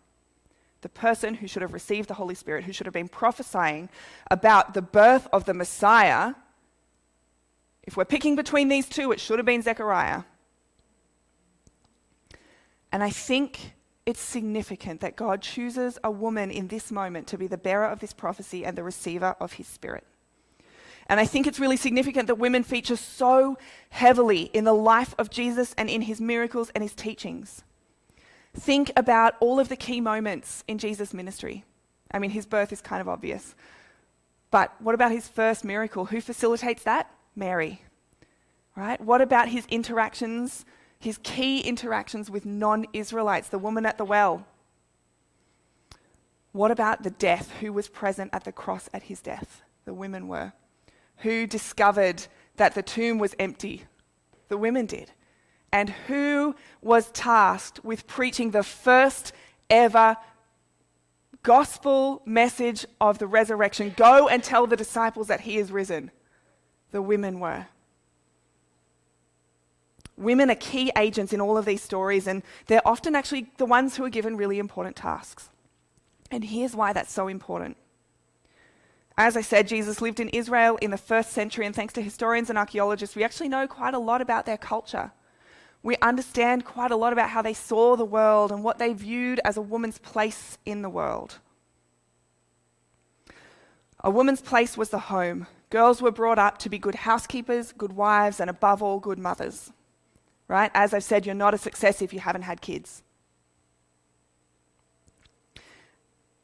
the 0.81 0.89
person 0.89 1.35
who 1.35 1.47
should 1.47 1.63
have 1.63 1.73
received 1.73 2.09
the 2.09 2.15
Holy 2.15 2.35
Spirit, 2.35 2.65
who 2.65 2.73
should 2.73 2.87
have 2.87 2.95
been 2.95 3.09
prophesying 3.09 3.89
about 4.31 4.75
the 4.75 4.83
birth 4.83 5.27
of 5.33 5.45
the 5.45 5.55
Messiah, 5.55 6.35
if 7.83 7.97
we're 7.97 8.05
picking 8.05 8.37
between 8.37 8.69
these 8.69 8.87
two, 8.87 9.13
it 9.13 9.19
should 9.19 9.39
have 9.39 9.47
been 9.47 9.63
Zechariah. 9.63 10.25
And 12.93 13.03
I 13.03 13.11
think 13.11 13.73
it's 14.05 14.21
significant 14.21 15.01
that 15.01 15.17
God 15.17 15.43
chooses 15.43 15.99
a 16.05 16.11
woman 16.11 16.51
in 16.51 16.69
this 16.69 16.91
moment 16.91 17.27
to 17.29 17.39
be 17.39 17.47
the 17.47 17.59
bearer 17.59 17.87
of 17.87 18.01
this 18.01 18.13
prophecy 18.13 18.65
and 18.65 18.77
the 18.77 18.83
receiver 18.83 19.37
of 19.41 19.55
his 19.55 19.67
spirit. 19.67 20.05
And 21.09 21.19
I 21.19 21.25
think 21.25 21.47
it's 21.47 21.59
really 21.59 21.79
significant 21.79 22.27
that 22.27 22.35
women 22.35 22.63
feature 22.63 22.97
so 22.97 23.57
heavily 23.91 24.43
in 24.53 24.65
the 24.65 24.75
life 24.75 25.15
of 25.19 25.31
Jesus 25.31 25.75
and 25.79 25.89
in 25.89 26.03
his 26.03 26.21
miracles 26.21 26.71
and 26.75 26.83
his 26.83 26.95
teachings. 26.95 27.65
Think 28.55 28.91
about 28.97 29.35
all 29.41 29.61
of 29.61 29.69
the 29.69 29.77
key 29.77 30.01
moments 30.01 30.65
in 30.67 30.79
Jesus' 30.79 31.15
ministry. 31.15 31.65
I 32.11 32.19
mean, 32.19 32.31
his 32.31 32.47
birth 32.47 32.73
is 32.73 32.81
kind 32.81 33.01
of 33.01 33.09
obvious. 33.09 33.55
But 34.51 34.75
what 34.81 34.95
about 34.95 35.13
his 35.13 35.29
first 35.29 35.65
miracle? 35.65 36.07
Who 36.07 36.21
facilitates 36.21 36.83
that? 36.85 37.11
Mary. 37.37 37.83
Right? 38.75 39.01
What 39.01 39.21
about 39.21 39.49
his 39.49 39.67
interactions 39.67 40.65
his 40.99 41.19
key 41.23 41.61
interactions 41.61 42.31
with 42.31 42.45
non 42.45 42.87
Israelites, 42.93 43.49
the 43.49 43.59
woman 43.59 43.87
at 43.87 43.99
the 43.99 44.05
well. 44.05 44.47
What 46.53 46.71
about 46.71 47.03
the 47.03 47.11
death? 47.11 47.53
Who 47.61 47.73
was 47.73 47.89
present 47.89 48.31
at 48.33 48.45
the 48.45 48.53
cross 48.53 48.89
at 48.93 49.05
his 49.05 49.21
death? 49.21 49.63
The 49.85 49.95
women 49.95 50.27
were. 50.27 50.53
Who 51.19 51.47
discovered 51.47 52.27
that 52.57 52.75
the 52.75 52.83
tomb 52.83 53.19
was 53.19 53.35
empty? 53.39 53.85
The 54.49 54.59
women 54.59 54.87
did. 54.87 55.13
And 55.73 55.91
who 55.91 56.55
was 56.81 57.11
tasked 57.11 57.85
with 57.85 58.07
preaching 58.07 58.51
the 58.51 58.63
first 58.63 59.33
ever 59.69 60.17
gospel 61.43 62.23
message 62.25 62.87
of 63.01 63.19
the 63.19 63.27
resurrection? 63.27 63.95
Go 63.97 64.29
and 64.29 64.43
tell 64.43 64.67
the 64.67 64.77
disciples 64.77 65.29
that 65.29 65.43
he 65.43 65.59
is 65.59 65.71
risen. 65.71 66.11
The 66.91 67.03
women 67.03 67.39
were. 67.39 67.67
Women 70.17 70.51
are 70.51 70.57
key 70.57 70.91
agents 70.97 71.33
in 71.33 71.41
all 71.41 71.57
of 71.57 71.65
these 71.65 71.83
stories, 71.83 72.27
and 72.27 72.43
they're 72.67 72.87
often 72.87 73.15
actually 73.15 73.53
the 73.57 73.67
ones 73.67 73.97
who 73.97 74.05
are 74.05 74.11
given 74.11 74.37
really 74.37 74.59
important 74.59 74.97
tasks. 74.97 75.49
And 76.31 76.45
here's 76.45 76.75
why 76.75 76.93
that's 76.93 77.13
so 77.13 77.29
important. 77.29 77.77
As 79.17 79.37
I 79.37 79.43
said, 79.43 79.69
Jesus 79.69 80.01
lived 80.01 80.21
in 80.21 80.29
Israel 80.31 80.77
in 80.77 80.91
the 80.91 80.97
first 80.97 81.31
century, 81.31 81.67
and 81.67 81.75
thanks 81.75 81.93
to 81.95 82.03
historians 82.03 82.51
and 82.51 82.59
archaeologists, 82.59 83.17
we 83.17 83.25
actually 83.25 83.49
know 83.49 83.67
quite 83.67 83.95
a 83.95 83.99
lot 83.99 84.21
about 84.21 84.47
their 84.47 84.57
culture. 84.57 85.13
We 85.89 85.97
understand 86.03 86.65
quite 86.65 86.91
a 86.91 86.97
lot 86.97 87.13
about 87.13 87.31
how 87.31 87.43
they 87.43 87.55
saw 87.55 87.97
the 87.97 88.05
world 88.05 88.53
and 88.53 88.63
what 88.63 88.79
they 88.79 88.93
viewed 88.93 89.41
as 89.45 89.57
a 89.57 89.63
woman's 89.63 89.99
place 89.99 90.59
in 90.65 90.83
the 90.83 90.91
world. 90.91 91.39
A 94.05 94.11
woman's 94.11 94.43
place 94.43 94.77
was 94.77 94.91
the 94.91 95.05
home. 95.15 95.47
Girls 95.71 96.03
were 96.03 96.11
brought 96.11 96.39
up 96.39 96.59
to 96.59 96.69
be 96.69 96.79
good 96.79 96.95
housekeepers, 96.95 97.73
good 97.73 97.95
wives, 97.95 98.39
and 98.41 98.51
above 98.51 98.83
all, 98.83 98.99
good 99.01 99.19
mothers 99.19 99.73
right? 100.49 100.71
As 100.75 100.95
I've 100.95 101.05
said, 101.05 101.27
you're 101.27 101.35
not 101.35 101.55
a 101.55 101.59
success 101.59 102.03
if 102.03 102.13
you 102.13 102.21
haven't 102.21 102.43
had 102.43 102.61
kids. 102.61 103.03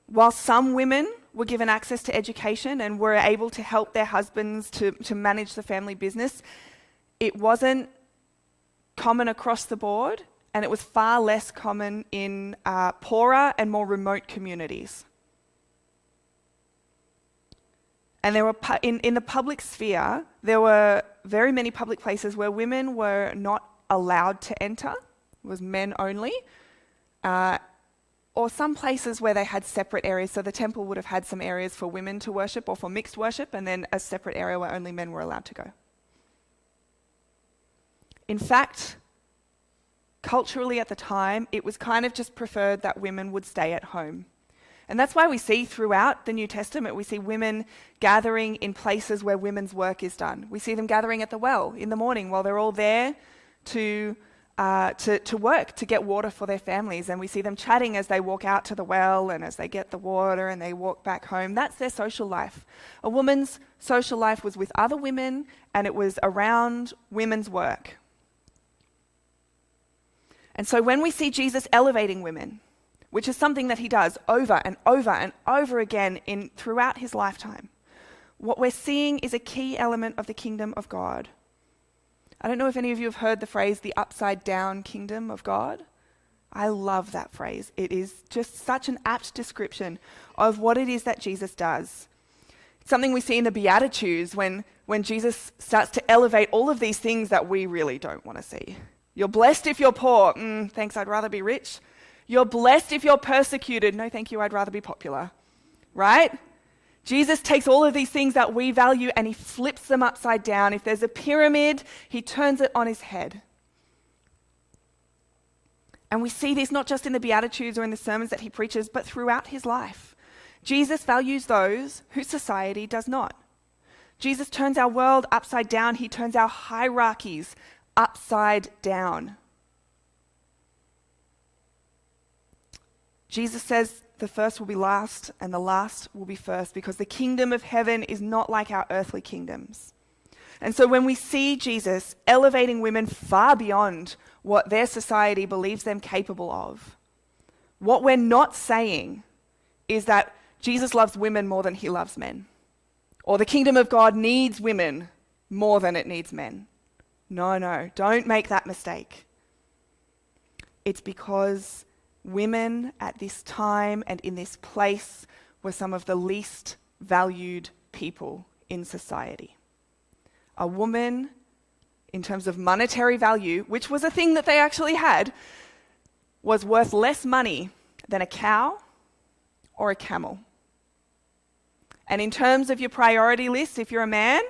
While 0.06 0.30
some 0.30 0.74
women 0.74 1.10
were 1.32 1.46
given 1.46 1.68
access 1.68 2.02
to 2.04 2.14
education 2.14 2.80
and 2.80 3.00
were 3.00 3.14
able 3.14 3.50
to 3.50 3.62
help 3.62 3.94
their 3.94 4.04
husbands 4.04 4.70
to, 4.72 4.92
to 4.92 5.14
manage 5.14 5.54
the 5.54 5.62
family 5.62 5.94
business, 5.94 6.42
it 7.18 7.36
wasn't 7.36 7.88
common 8.96 9.28
across 9.28 9.64
the 9.64 9.76
board, 9.76 10.22
and 10.52 10.64
it 10.64 10.70
was 10.70 10.82
far 10.82 11.20
less 11.20 11.50
common 11.50 12.04
in 12.12 12.56
uh, 12.64 12.92
poorer 12.92 13.52
and 13.58 13.70
more 13.70 13.86
remote 13.86 14.28
communities. 14.28 15.04
And 18.22 18.34
there 18.34 18.44
were 18.44 18.56
in, 18.82 19.00
in 19.00 19.14
the 19.14 19.20
public 19.20 19.60
sphere, 19.60 20.24
there 20.42 20.60
were 20.60 21.02
very 21.24 21.52
many 21.52 21.70
public 21.70 22.00
places 22.00 22.36
where 22.36 22.50
women 22.50 22.94
were 22.94 23.34
not 23.34 23.68
allowed 23.90 24.40
to 24.42 24.62
enter, 24.62 24.92
it 24.92 25.46
was 25.46 25.60
men 25.60 25.92
only. 25.98 26.32
Uh, 27.22 27.58
or 28.34 28.50
some 28.50 28.74
places 28.74 29.20
where 29.20 29.34
they 29.34 29.44
had 29.44 29.64
separate 29.64 30.04
areas. 30.04 30.30
So 30.30 30.42
the 30.42 30.52
temple 30.52 30.84
would 30.86 30.96
have 30.96 31.06
had 31.06 31.24
some 31.24 31.40
areas 31.40 31.74
for 31.74 31.86
women 31.86 32.18
to 32.20 32.32
worship 32.32 32.68
or 32.68 32.76
for 32.76 32.90
mixed 32.90 33.16
worship, 33.16 33.54
and 33.54 33.66
then 33.66 33.86
a 33.92 34.00
separate 34.00 34.36
area 34.36 34.58
where 34.58 34.72
only 34.72 34.92
men 34.92 35.12
were 35.12 35.20
allowed 35.20 35.44
to 35.46 35.54
go. 35.54 35.72
In 38.28 38.38
fact, 38.38 38.96
culturally 40.22 40.80
at 40.80 40.88
the 40.88 40.96
time, 40.96 41.46
it 41.52 41.64
was 41.64 41.76
kind 41.76 42.04
of 42.04 42.14
just 42.14 42.34
preferred 42.34 42.82
that 42.82 43.00
women 43.00 43.30
would 43.32 43.44
stay 43.44 43.72
at 43.72 43.84
home. 43.84 44.26
And 44.88 45.00
that's 45.00 45.14
why 45.14 45.26
we 45.28 45.38
see 45.38 45.64
throughout 45.64 46.26
the 46.26 46.32
New 46.32 46.46
Testament, 46.46 46.94
we 46.94 47.04
see 47.04 47.18
women 47.18 47.64
gathering 48.00 48.56
in 48.56 48.74
places 48.74 49.24
where 49.24 49.38
women's 49.38 49.72
work 49.72 50.02
is 50.02 50.16
done. 50.16 50.46
We 50.50 50.58
see 50.58 50.74
them 50.74 50.86
gathering 50.86 51.22
at 51.22 51.30
the 51.30 51.38
well 51.38 51.74
in 51.76 51.88
the 51.88 51.96
morning 51.96 52.30
while 52.30 52.42
they're 52.42 52.58
all 52.58 52.72
there 52.72 53.14
to, 53.66 54.14
uh, 54.58 54.92
to, 54.92 55.18
to 55.20 55.36
work 55.38 55.74
to 55.76 55.86
get 55.86 56.04
water 56.04 56.30
for 56.30 56.46
their 56.46 56.58
families. 56.58 57.08
And 57.08 57.18
we 57.18 57.26
see 57.26 57.40
them 57.40 57.56
chatting 57.56 57.96
as 57.96 58.08
they 58.08 58.20
walk 58.20 58.44
out 58.44 58.66
to 58.66 58.74
the 58.74 58.84
well 58.84 59.30
and 59.30 59.42
as 59.42 59.56
they 59.56 59.68
get 59.68 59.90
the 59.90 59.98
water 59.98 60.48
and 60.48 60.60
they 60.60 60.74
walk 60.74 61.02
back 61.02 61.26
home. 61.26 61.54
That's 61.54 61.76
their 61.76 61.90
social 61.90 62.28
life. 62.28 62.66
A 63.02 63.08
woman's 63.08 63.60
social 63.78 64.18
life 64.18 64.44
was 64.44 64.56
with 64.56 64.70
other 64.74 64.96
women 64.96 65.46
and 65.72 65.86
it 65.86 65.94
was 65.94 66.18
around 66.22 66.92
women's 67.10 67.48
work. 67.48 67.96
And 70.54 70.66
so 70.66 70.82
when 70.82 71.02
we 71.02 71.10
see 71.10 71.30
Jesus 71.30 71.66
elevating 71.72 72.22
women, 72.22 72.60
which 73.10 73.28
is 73.28 73.36
something 73.36 73.68
that 73.68 73.78
he 73.78 73.88
does 73.88 74.18
over 74.28 74.60
and 74.64 74.76
over 74.86 75.10
and 75.10 75.32
over 75.46 75.78
again 75.78 76.20
in, 76.26 76.50
throughout 76.56 76.98
his 76.98 77.14
lifetime, 77.14 77.68
what 78.38 78.58
we're 78.58 78.70
seeing 78.70 79.18
is 79.20 79.32
a 79.32 79.38
key 79.38 79.78
element 79.78 80.16
of 80.18 80.26
the 80.26 80.34
kingdom 80.34 80.74
of 80.76 80.88
God 80.88 81.28
I 82.44 82.48
don't 82.48 82.58
know 82.58 82.68
if 82.68 82.76
any 82.76 82.92
of 82.92 82.98
you 82.98 83.06
have 83.06 83.16
heard 83.16 83.40
the 83.40 83.46
phrase 83.46 83.80
the 83.80 83.94
upside 83.96 84.44
down 84.44 84.82
kingdom 84.82 85.30
of 85.30 85.42
God. 85.42 85.82
I 86.52 86.68
love 86.68 87.12
that 87.12 87.32
phrase. 87.32 87.72
It 87.74 87.90
is 87.90 88.22
just 88.28 88.56
such 88.56 88.86
an 88.86 88.98
apt 89.06 89.32
description 89.32 89.98
of 90.36 90.58
what 90.58 90.76
it 90.76 90.86
is 90.86 91.04
that 91.04 91.18
Jesus 91.18 91.54
does. 91.54 92.06
It's 92.82 92.90
something 92.90 93.14
we 93.14 93.22
see 93.22 93.38
in 93.38 93.44
the 93.44 93.50
Beatitudes 93.50 94.36
when, 94.36 94.66
when 94.84 95.02
Jesus 95.02 95.52
starts 95.58 95.90
to 95.92 96.10
elevate 96.10 96.50
all 96.52 96.68
of 96.68 96.80
these 96.80 96.98
things 96.98 97.30
that 97.30 97.48
we 97.48 97.64
really 97.64 97.98
don't 97.98 98.26
want 98.26 98.36
to 98.36 98.44
see. 98.44 98.76
You're 99.14 99.28
blessed 99.28 99.66
if 99.66 99.78
you're 99.78 99.92
poor. 99.92 100.34
Mm, 100.34 100.70
thanks, 100.70 100.96
I'd 100.96 101.08
rather 101.08 101.28
be 101.28 101.42
rich. 101.42 101.78
You're 102.26 102.44
blessed 102.44 102.92
if 102.92 103.04
you're 103.04 103.18
persecuted. 103.18 103.94
No, 103.94 104.08
thank 104.08 104.32
you, 104.32 104.40
I'd 104.40 104.52
rather 104.52 104.70
be 104.70 104.80
popular. 104.80 105.30
Right? 105.94 106.36
Jesus 107.04 107.40
takes 107.40 107.68
all 107.68 107.84
of 107.84 107.94
these 107.94 108.10
things 108.10 108.34
that 108.34 108.54
we 108.54 108.70
value 108.70 109.10
and 109.14 109.26
he 109.26 109.32
flips 109.32 109.86
them 109.86 110.02
upside 110.02 110.42
down. 110.42 110.72
If 110.72 110.84
there's 110.84 111.02
a 111.02 111.08
pyramid, 111.08 111.84
he 112.08 112.22
turns 112.22 112.60
it 112.60 112.72
on 112.74 112.86
his 112.86 113.02
head. 113.02 113.42
And 116.10 116.22
we 116.22 116.28
see 116.28 116.54
this 116.54 116.72
not 116.72 116.86
just 116.86 117.06
in 117.06 117.12
the 117.12 117.20
Beatitudes 117.20 117.76
or 117.76 117.84
in 117.84 117.90
the 117.90 117.96
sermons 117.96 118.30
that 118.30 118.40
he 118.40 118.48
preaches, 118.48 118.88
but 118.88 119.04
throughout 119.04 119.48
his 119.48 119.66
life. 119.66 120.14
Jesus 120.62 121.04
values 121.04 121.46
those 121.46 122.02
whose 122.10 122.26
society 122.26 122.86
does 122.86 123.06
not. 123.06 123.36
Jesus 124.18 124.48
turns 124.48 124.78
our 124.78 124.88
world 124.88 125.26
upside 125.30 125.68
down, 125.68 125.96
he 125.96 126.08
turns 126.08 126.36
our 126.36 126.48
hierarchies 126.48 127.54
upside 127.96 128.68
down. 128.82 129.36
Jesus 133.28 133.62
says 133.62 134.02
the 134.18 134.28
first 134.28 134.60
will 134.60 134.66
be 134.66 134.76
last 134.76 135.30
and 135.40 135.52
the 135.52 135.58
last 135.58 136.08
will 136.14 136.24
be 136.24 136.36
first 136.36 136.72
because 136.72 136.96
the 136.96 137.04
kingdom 137.04 137.52
of 137.52 137.62
heaven 137.62 138.02
is 138.04 138.20
not 138.20 138.48
like 138.48 138.70
our 138.70 138.86
earthly 138.90 139.20
kingdoms. 139.20 139.92
And 140.60 140.74
so 140.74 140.86
when 140.86 141.04
we 141.04 141.14
see 141.14 141.56
Jesus 141.56 142.14
elevating 142.26 142.80
women 142.80 143.06
far 143.06 143.56
beyond 143.56 144.16
what 144.42 144.70
their 144.70 144.86
society 144.86 145.46
believes 145.46 145.82
them 145.82 146.00
capable 146.00 146.50
of, 146.50 146.96
what 147.80 148.02
we're 148.02 148.16
not 148.16 148.54
saying 148.54 149.24
is 149.88 150.04
that 150.06 150.34
Jesus 150.60 150.94
loves 150.94 151.16
women 151.16 151.46
more 151.46 151.62
than 151.62 151.74
he 151.74 151.90
loves 151.90 152.16
men, 152.16 152.46
or 153.24 153.36
the 153.36 153.44
kingdom 153.44 153.76
of 153.76 153.88
God 153.88 154.14
needs 154.14 154.60
women 154.60 155.08
more 155.50 155.80
than 155.80 155.96
it 155.96 156.06
needs 156.06 156.32
men. 156.32 156.66
No, 157.28 157.58
no, 157.58 157.90
don't 157.94 158.26
make 158.26 158.48
that 158.48 158.66
mistake. 158.66 159.26
It's 160.84 161.00
because 161.00 161.84
women 162.24 162.92
at 163.00 163.18
this 163.18 163.42
time 163.42 164.04
and 164.06 164.20
in 164.20 164.34
this 164.34 164.56
place 164.56 165.26
were 165.62 165.72
some 165.72 165.94
of 165.94 166.04
the 166.04 166.14
least 166.14 166.76
valued 167.00 167.70
people 167.92 168.46
in 168.68 168.84
society. 168.84 169.56
A 170.56 170.66
woman, 170.66 171.30
in 172.12 172.22
terms 172.22 172.46
of 172.46 172.58
monetary 172.58 173.16
value, 173.16 173.64
which 173.68 173.90
was 173.90 174.04
a 174.04 174.10
thing 174.10 174.34
that 174.34 174.46
they 174.46 174.58
actually 174.58 174.94
had, 174.94 175.32
was 176.42 176.64
worth 176.64 176.92
less 176.92 177.24
money 177.24 177.70
than 178.08 178.22
a 178.22 178.26
cow 178.26 178.78
or 179.76 179.90
a 179.90 179.96
camel. 179.96 180.38
And 182.06 182.20
in 182.20 182.30
terms 182.30 182.70
of 182.70 182.80
your 182.80 182.90
priority 182.90 183.48
list, 183.48 183.78
if 183.78 183.90
you're 183.90 184.02
a 184.02 184.06
man, 184.06 184.42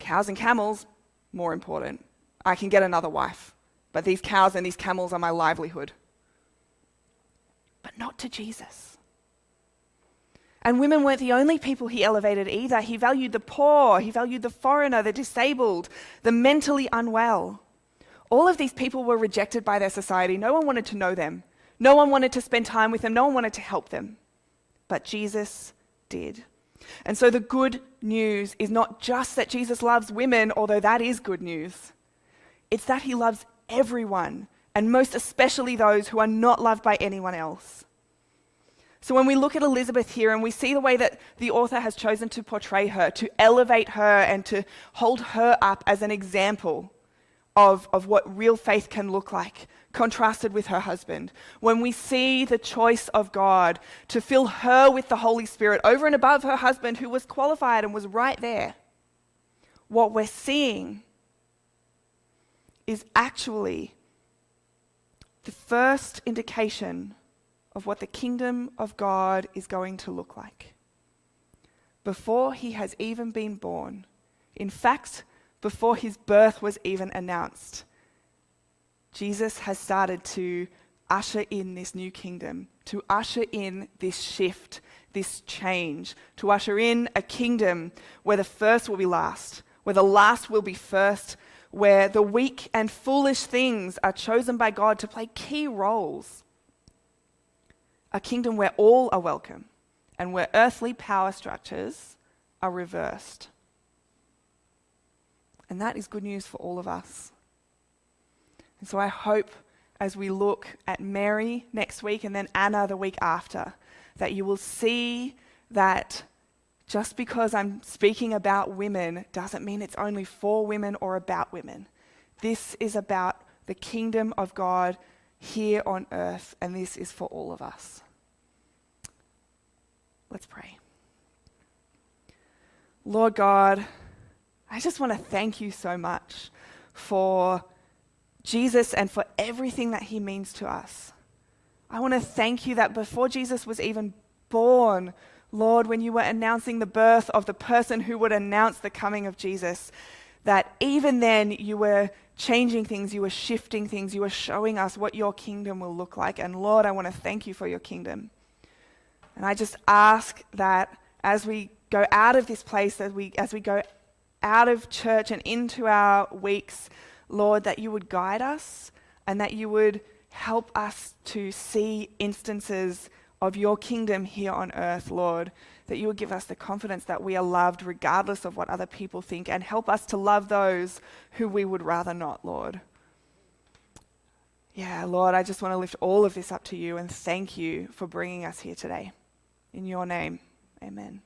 cows 0.00 0.28
and 0.28 0.36
camels, 0.36 0.86
more 1.32 1.52
important. 1.52 2.04
I 2.44 2.54
can 2.54 2.68
get 2.68 2.82
another 2.82 3.08
wife, 3.08 3.54
but 3.92 4.04
these 4.04 4.20
cows 4.20 4.54
and 4.54 4.64
these 4.64 4.76
camels 4.76 5.12
are 5.12 5.18
my 5.18 5.30
livelihood 5.30 5.92
but 7.88 7.98
not 7.98 8.18
to 8.18 8.28
Jesus. 8.28 8.98
And 10.60 10.78
women 10.78 11.04
weren't 11.04 11.20
the 11.20 11.32
only 11.32 11.58
people 11.58 11.88
he 11.88 12.04
elevated 12.04 12.46
either. 12.46 12.82
He 12.82 12.98
valued 12.98 13.32
the 13.32 13.40
poor, 13.40 14.00
he 14.00 14.10
valued 14.10 14.42
the 14.42 14.50
foreigner, 14.50 15.02
the 15.02 15.12
disabled, 15.12 15.88
the 16.22 16.32
mentally 16.32 16.88
unwell. 16.92 17.62
All 18.28 18.46
of 18.46 18.58
these 18.58 18.74
people 18.74 19.04
were 19.04 19.16
rejected 19.16 19.64
by 19.64 19.78
their 19.78 19.88
society. 19.88 20.36
No 20.36 20.52
one 20.52 20.66
wanted 20.66 20.84
to 20.86 20.98
know 20.98 21.14
them. 21.14 21.44
No 21.78 21.94
one 21.94 22.10
wanted 22.10 22.32
to 22.32 22.42
spend 22.42 22.66
time 22.66 22.90
with 22.90 23.00
them. 23.00 23.14
No 23.14 23.24
one 23.24 23.34
wanted 23.34 23.54
to 23.54 23.62
help 23.62 23.88
them. 23.88 24.18
But 24.88 25.04
Jesus 25.04 25.72
did. 26.10 26.44
And 27.04 27.16
so 27.16 27.30
the 27.30 27.40
good 27.40 27.80
news 28.02 28.54
is 28.58 28.70
not 28.70 29.00
just 29.00 29.36
that 29.36 29.48
Jesus 29.48 29.82
loves 29.82 30.12
women, 30.12 30.52
although 30.52 30.80
that 30.80 31.00
is 31.00 31.20
good 31.20 31.42
news. 31.42 31.92
It's 32.70 32.84
that 32.84 33.02
he 33.02 33.14
loves 33.14 33.44
everyone 33.68 34.48
and 34.74 34.92
most 34.92 35.14
especially 35.14 35.74
those 35.74 36.08
who 36.08 36.20
are 36.20 36.26
not 36.26 36.62
loved 36.62 36.84
by 36.84 36.94
anyone 36.96 37.34
else. 37.34 37.84
So, 39.00 39.14
when 39.14 39.26
we 39.26 39.34
look 39.34 39.56
at 39.56 39.62
Elizabeth 39.62 40.14
here 40.14 40.32
and 40.32 40.42
we 40.42 40.50
see 40.50 40.72
the 40.72 40.80
way 40.80 40.96
that 40.96 41.20
the 41.38 41.50
author 41.50 41.80
has 41.80 41.96
chosen 41.96 42.28
to 42.28 42.42
portray 42.42 42.88
her, 42.88 43.10
to 43.12 43.28
elevate 43.40 43.90
her 43.90 44.20
and 44.20 44.44
to 44.46 44.64
hold 44.94 45.20
her 45.20 45.56
up 45.62 45.82
as 45.86 46.02
an 46.02 46.10
example 46.10 46.92
of, 47.56 47.88
of 47.92 48.06
what 48.06 48.36
real 48.36 48.56
faith 48.56 48.88
can 48.88 49.10
look 49.10 49.32
like, 49.32 49.66
contrasted 49.98 50.52
with 50.52 50.68
her 50.68 50.78
husband, 50.78 51.32
when 51.58 51.80
we 51.80 51.90
see 51.90 52.44
the 52.44 52.56
choice 52.56 53.08
of 53.08 53.32
God 53.32 53.80
to 54.06 54.20
fill 54.20 54.46
her 54.46 54.88
with 54.88 55.08
the 55.08 55.16
Holy 55.16 55.44
Spirit 55.44 55.80
over 55.82 56.06
and 56.06 56.14
above 56.14 56.44
her 56.44 56.54
husband 56.54 56.98
who 56.98 57.10
was 57.10 57.26
qualified 57.26 57.82
and 57.82 57.92
was 57.92 58.06
right 58.06 58.40
there, 58.40 58.76
what 59.88 60.12
we're 60.12 60.24
seeing 60.24 61.02
is 62.86 63.04
actually 63.16 63.92
the 65.42 65.50
first 65.50 66.22
indication 66.24 67.16
of 67.74 67.84
what 67.84 67.98
the 67.98 68.06
kingdom 68.06 68.70
of 68.78 68.96
God 68.96 69.48
is 69.52 69.66
going 69.66 69.96
to 69.96 70.12
look 70.12 70.36
like. 70.36 70.74
Before 72.04 72.54
he 72.54 72.70
has 72.72 72.94
even 73.00 73.32
been 73.32 73.56
born, 73.56 74.06
in 74.54 74.70
fact, 74.70 75.24
before 75.60 75.96
his 75.96 76.16
birth 76.16 76.62
was 76.62 76.78
even 76.84 77.10
announced, 77.10 77.82
Jesus 79.12 79.60
has 79.60 79.78
started 79.78 80.22
to 80.24 80.66
usher 81.10 81.44
in 81.50 81.74
this 81.74 81.94
new 81.94 82.10
kingdom, 82.10 82.68
to 82.86 83.02
usher 83.08 83.44
in 83.52 83.88
this 83.98 84.20
shift, 84.20 84.80
this 85.12 85.40
change, 85.42 86.14
to 86.36 86.50
usher 86.50 86.78
in 86.78 87.08
a 87.16 87.22
kingdom 87.22 87.92
where 88.22 88.36
the 88.36 88.44
first 88.44 88.88
will 88.88 88.96
be 88.96 89.06
last, 89.06 89.62
where 89.84 89.94
the 89.94 90.02
last 90.02 90.50
will 90.50 90.62
be 90.62 90.74
first, 90.74 91.36
where 91.70 92.08
the 92.08 92.22
weak 92.22 92.68
and 92.72 92.90
foolish 92.90 93.42
things 93.42 93.98
are 94.02 94.12
chosen 94.12 94.56
by 94.56 94.70
God 94.70 94.98
to 94.98 95.08
play 95.08 95.26
key 95.34 95.66
roles. 95.66 96.44
A 98.12 98.20
kingdom 98.20 98.56
where 98.56 98.72
all 98.76 99.08
are 99.12 99.20
welcome 99.20 99.66
and 100.18 100.32
where 100.32 100.48
earthly 100.54 100.94
power 100.94 101.32
structures 101.32 102.16
are 102.62 102.70
reversed. 102.70 103.48
And 105.70 105.80
that 105.80 105.96
is 105.96 106.06
good 106.06 106.22
news 106.22 106.46
for 106.46 106.56
all 106.58 106.78
of 106.78 106.88
us. 106.88 107.32
And 108.80 108.88
so 108.88 108.98
I 108.98 109.08
hope 109.08 109.50
as 110.00 110.16
we 110.16 110.30
look 110.30 110.66
at 110.86 111.00
Mary 111.00 111.66
next 111.72 112.02
week 112.02 112.24
and 112.24 112.34
then 112.34 112.48
Anna 112.54 112.86
the 112.86 112.96
week 112.96 113.16
after, 113.20 113.74
that 114.16 114.32
you 114.32 114.44
will 114.44 114.56
see 114.56 115.36
that 115.70 116.22
just 116.86 117.16
because 117.16 117.52
I'm 117.52 117.82
speaking 117.82 118.32
about 118.32 118.70
women 118.70 119.24
doesn't 119.32 119.64
mean 119.64 119.82
it's 119.82 119.96
only 119.96 120.24
for 120.24 120.66
women 120.66 120.96
or 121.00 121.16
about 121.16 121.52
women. 121.52 121.86
This 122.40 122.76
is 122.80 122.96
about 122.96 123.42
the 123.66 123.74
kingdom 123.74 124.32
of 124.38 124.54
God 124.54 124.96
here 125.38 125.82
on 125.84 126.06
earth, 126.10 126.56
and 126.60 126.74
this 126.74 126.96
is 126.96 127.12
for 127.12 127.28
all 127.28 127.52
of 127.52 127.60
us. 127.60 128.02
Let's 130.30 130.46
pray. 130.46 130.78
Lord 133.04 133.34
God, 133.34 133.84
I 134.70 134.80
just 134.80 135.00
want 135.00 135.12
to 135.12 135.18
thank 135.18 135.60
you 135.60 135.70
so 135.70 135.96
much 135.96 136.50
for 136.92 137.64
Jesus 138.48 138.94
and 138.94 139.10
for 139.10 139.26
everything 139.38 139.90
that 139.90 140.04
he 140.04 140.18
means 140.18 140.54
to 140.54 140.66
us. 140.66 141.12
I 141.90 142.00
want 142.00 142.14
to 142.14 142.20
thank 142.20 142.66
you 142.66 142.74
that 142.76 142.94
before 142.94 143.28
Jesus 143.28 143.66
was 143.66 143.78
even 143.78 144.14
born, 144.48 145.12
Lord, 145.52 145.86
when 145.86 146.00
you 146.00 146.12
were 146.14 146.22
announcing 146.22 146.78
the 146.78 146.86
birth 146.86 147.28
of 147.30 147.44
the 147.44 147.52
person 147.52 148.00
who 148.00 148.16
would 148.16 148.32
announce 148.32 148.78
the 148.78 148.88
coming 148.88 149.26
of 149.26 149.36
Jesus, 149.36 149.92
that 150.44 150.74
even 150.80 151.20
then 151.20 151.50
you 151.50 151.76
were 151.76 152.08
changing 152.38 152.86
things, 152.86 153.12
you 153.12 153.20
were 153.20 153.28
shifting 153.28 153.86
things, 153.86 154.14
you 154.14 154.22
were 154.22 154.30
showing 154.30 154.78
us 154.78 154.96
what 154.96 155.14
your 155.14 155.34
kingdom 155.34 155.80
will 155.80 155.94
look 155.94 156.16
like. 156.16 156.38
And 156.38 156.62
Lord, 156.62 156.86
I 156.86 156.90
want 156.90 157.06
to 157.06 157.12
thank 157.12 157.46
you 157.46 157.52
for 157.52 157.66
your 157.66 157.80
kingdom. 157.80 158.30
And 159.36 159.44
I 159.44 159.52
just 159.52 159.76
ask 159.86 160.42
that 160.54 160.96
as 161.22 161.44
we 161.44 161.68
go 161.90 162.06
out 162.10 162.34
of 162.34 162.46
this 162.46 162.62
place, 162.62 162.98
as 162.98 163.12
we, 163.12 163.32
as 163.36 163.52
we 163.52 163.60
go 163.60 163.82
out 164.42 164.68
of 164.68 164.88
church 164.88 165.30
and 165.30 165.42
into 165.42 165.86
our 165.86 166.28
weeks, 166.32 166.88
Lord, 167.28 167.64
that 167.64 167.78
you 167.78 167.90
would 167.90 168.08
guide 168.08 168.42
us 168.42 168.92
and 169.26 169.40
that 169.40 169.52
you 169.52 169.68
would 169.68 170.00
help 170.30 170.70
us 170.74 171.14
to 171.24 171.52
see 171.52 172.10
instances 172.18 173.10
of 173.40 173.56
your 173.56 173.76
kingdom 173.76 174.24
here 174.24 174.52
on 174.52 174.72
earth, 174.72 175.10
Lord, 175.10 175.52
that 175.86 175.96
you 175.96 176.06
would 176.08 176.16
give 176.16 176.32
us 176.32 176.44
the 176.44 176.56
confidence 176.56 177.04
that 177.04 177.22
we 177.22 177.36
are 177.36 177.42
loved 177.42 177.82
regardless 177.82 178.44
of 178.44 178.56
what 178.56 178.68
other 178.68 178.86
people 178.86 179.22
think 179.22 179.48
and 179.48 179.62
help 179.62 179.88
us 179.88 180.04
to 180.06 180.16
love 180.16 180.48
those 180.48 181.00
who 181.32 181.48
we 181.48 181.64
would 181.64 181.82
rather 181.82 182.14
not, 182.14 182.44
Lord. 182.44 182.80
Yeah, 184.74 185.04
Lord, 185.04 185.34
I 185.34 185.42
just 185.42 185.62
want 185.62 185.72
to 185.72 185.78
lift 185.78 185.96
all 186.00 186.24
of 186.24 186.34
this 186.34 186.52
up 186.52 186.64
to 186.64 186.76
you 186.76 186.98
and 186.98 187.10
thank 187.10 187.56
you 187.56 187.88
for 187.88 188.06
bringing 188.06 188.44
us 188.44 188.60
here 188.60 188.74
today. 188.74 189.12
In 189.72 189.86
your 189.86 190.06
name, 190.06 190.40
amen. 190.82 191.22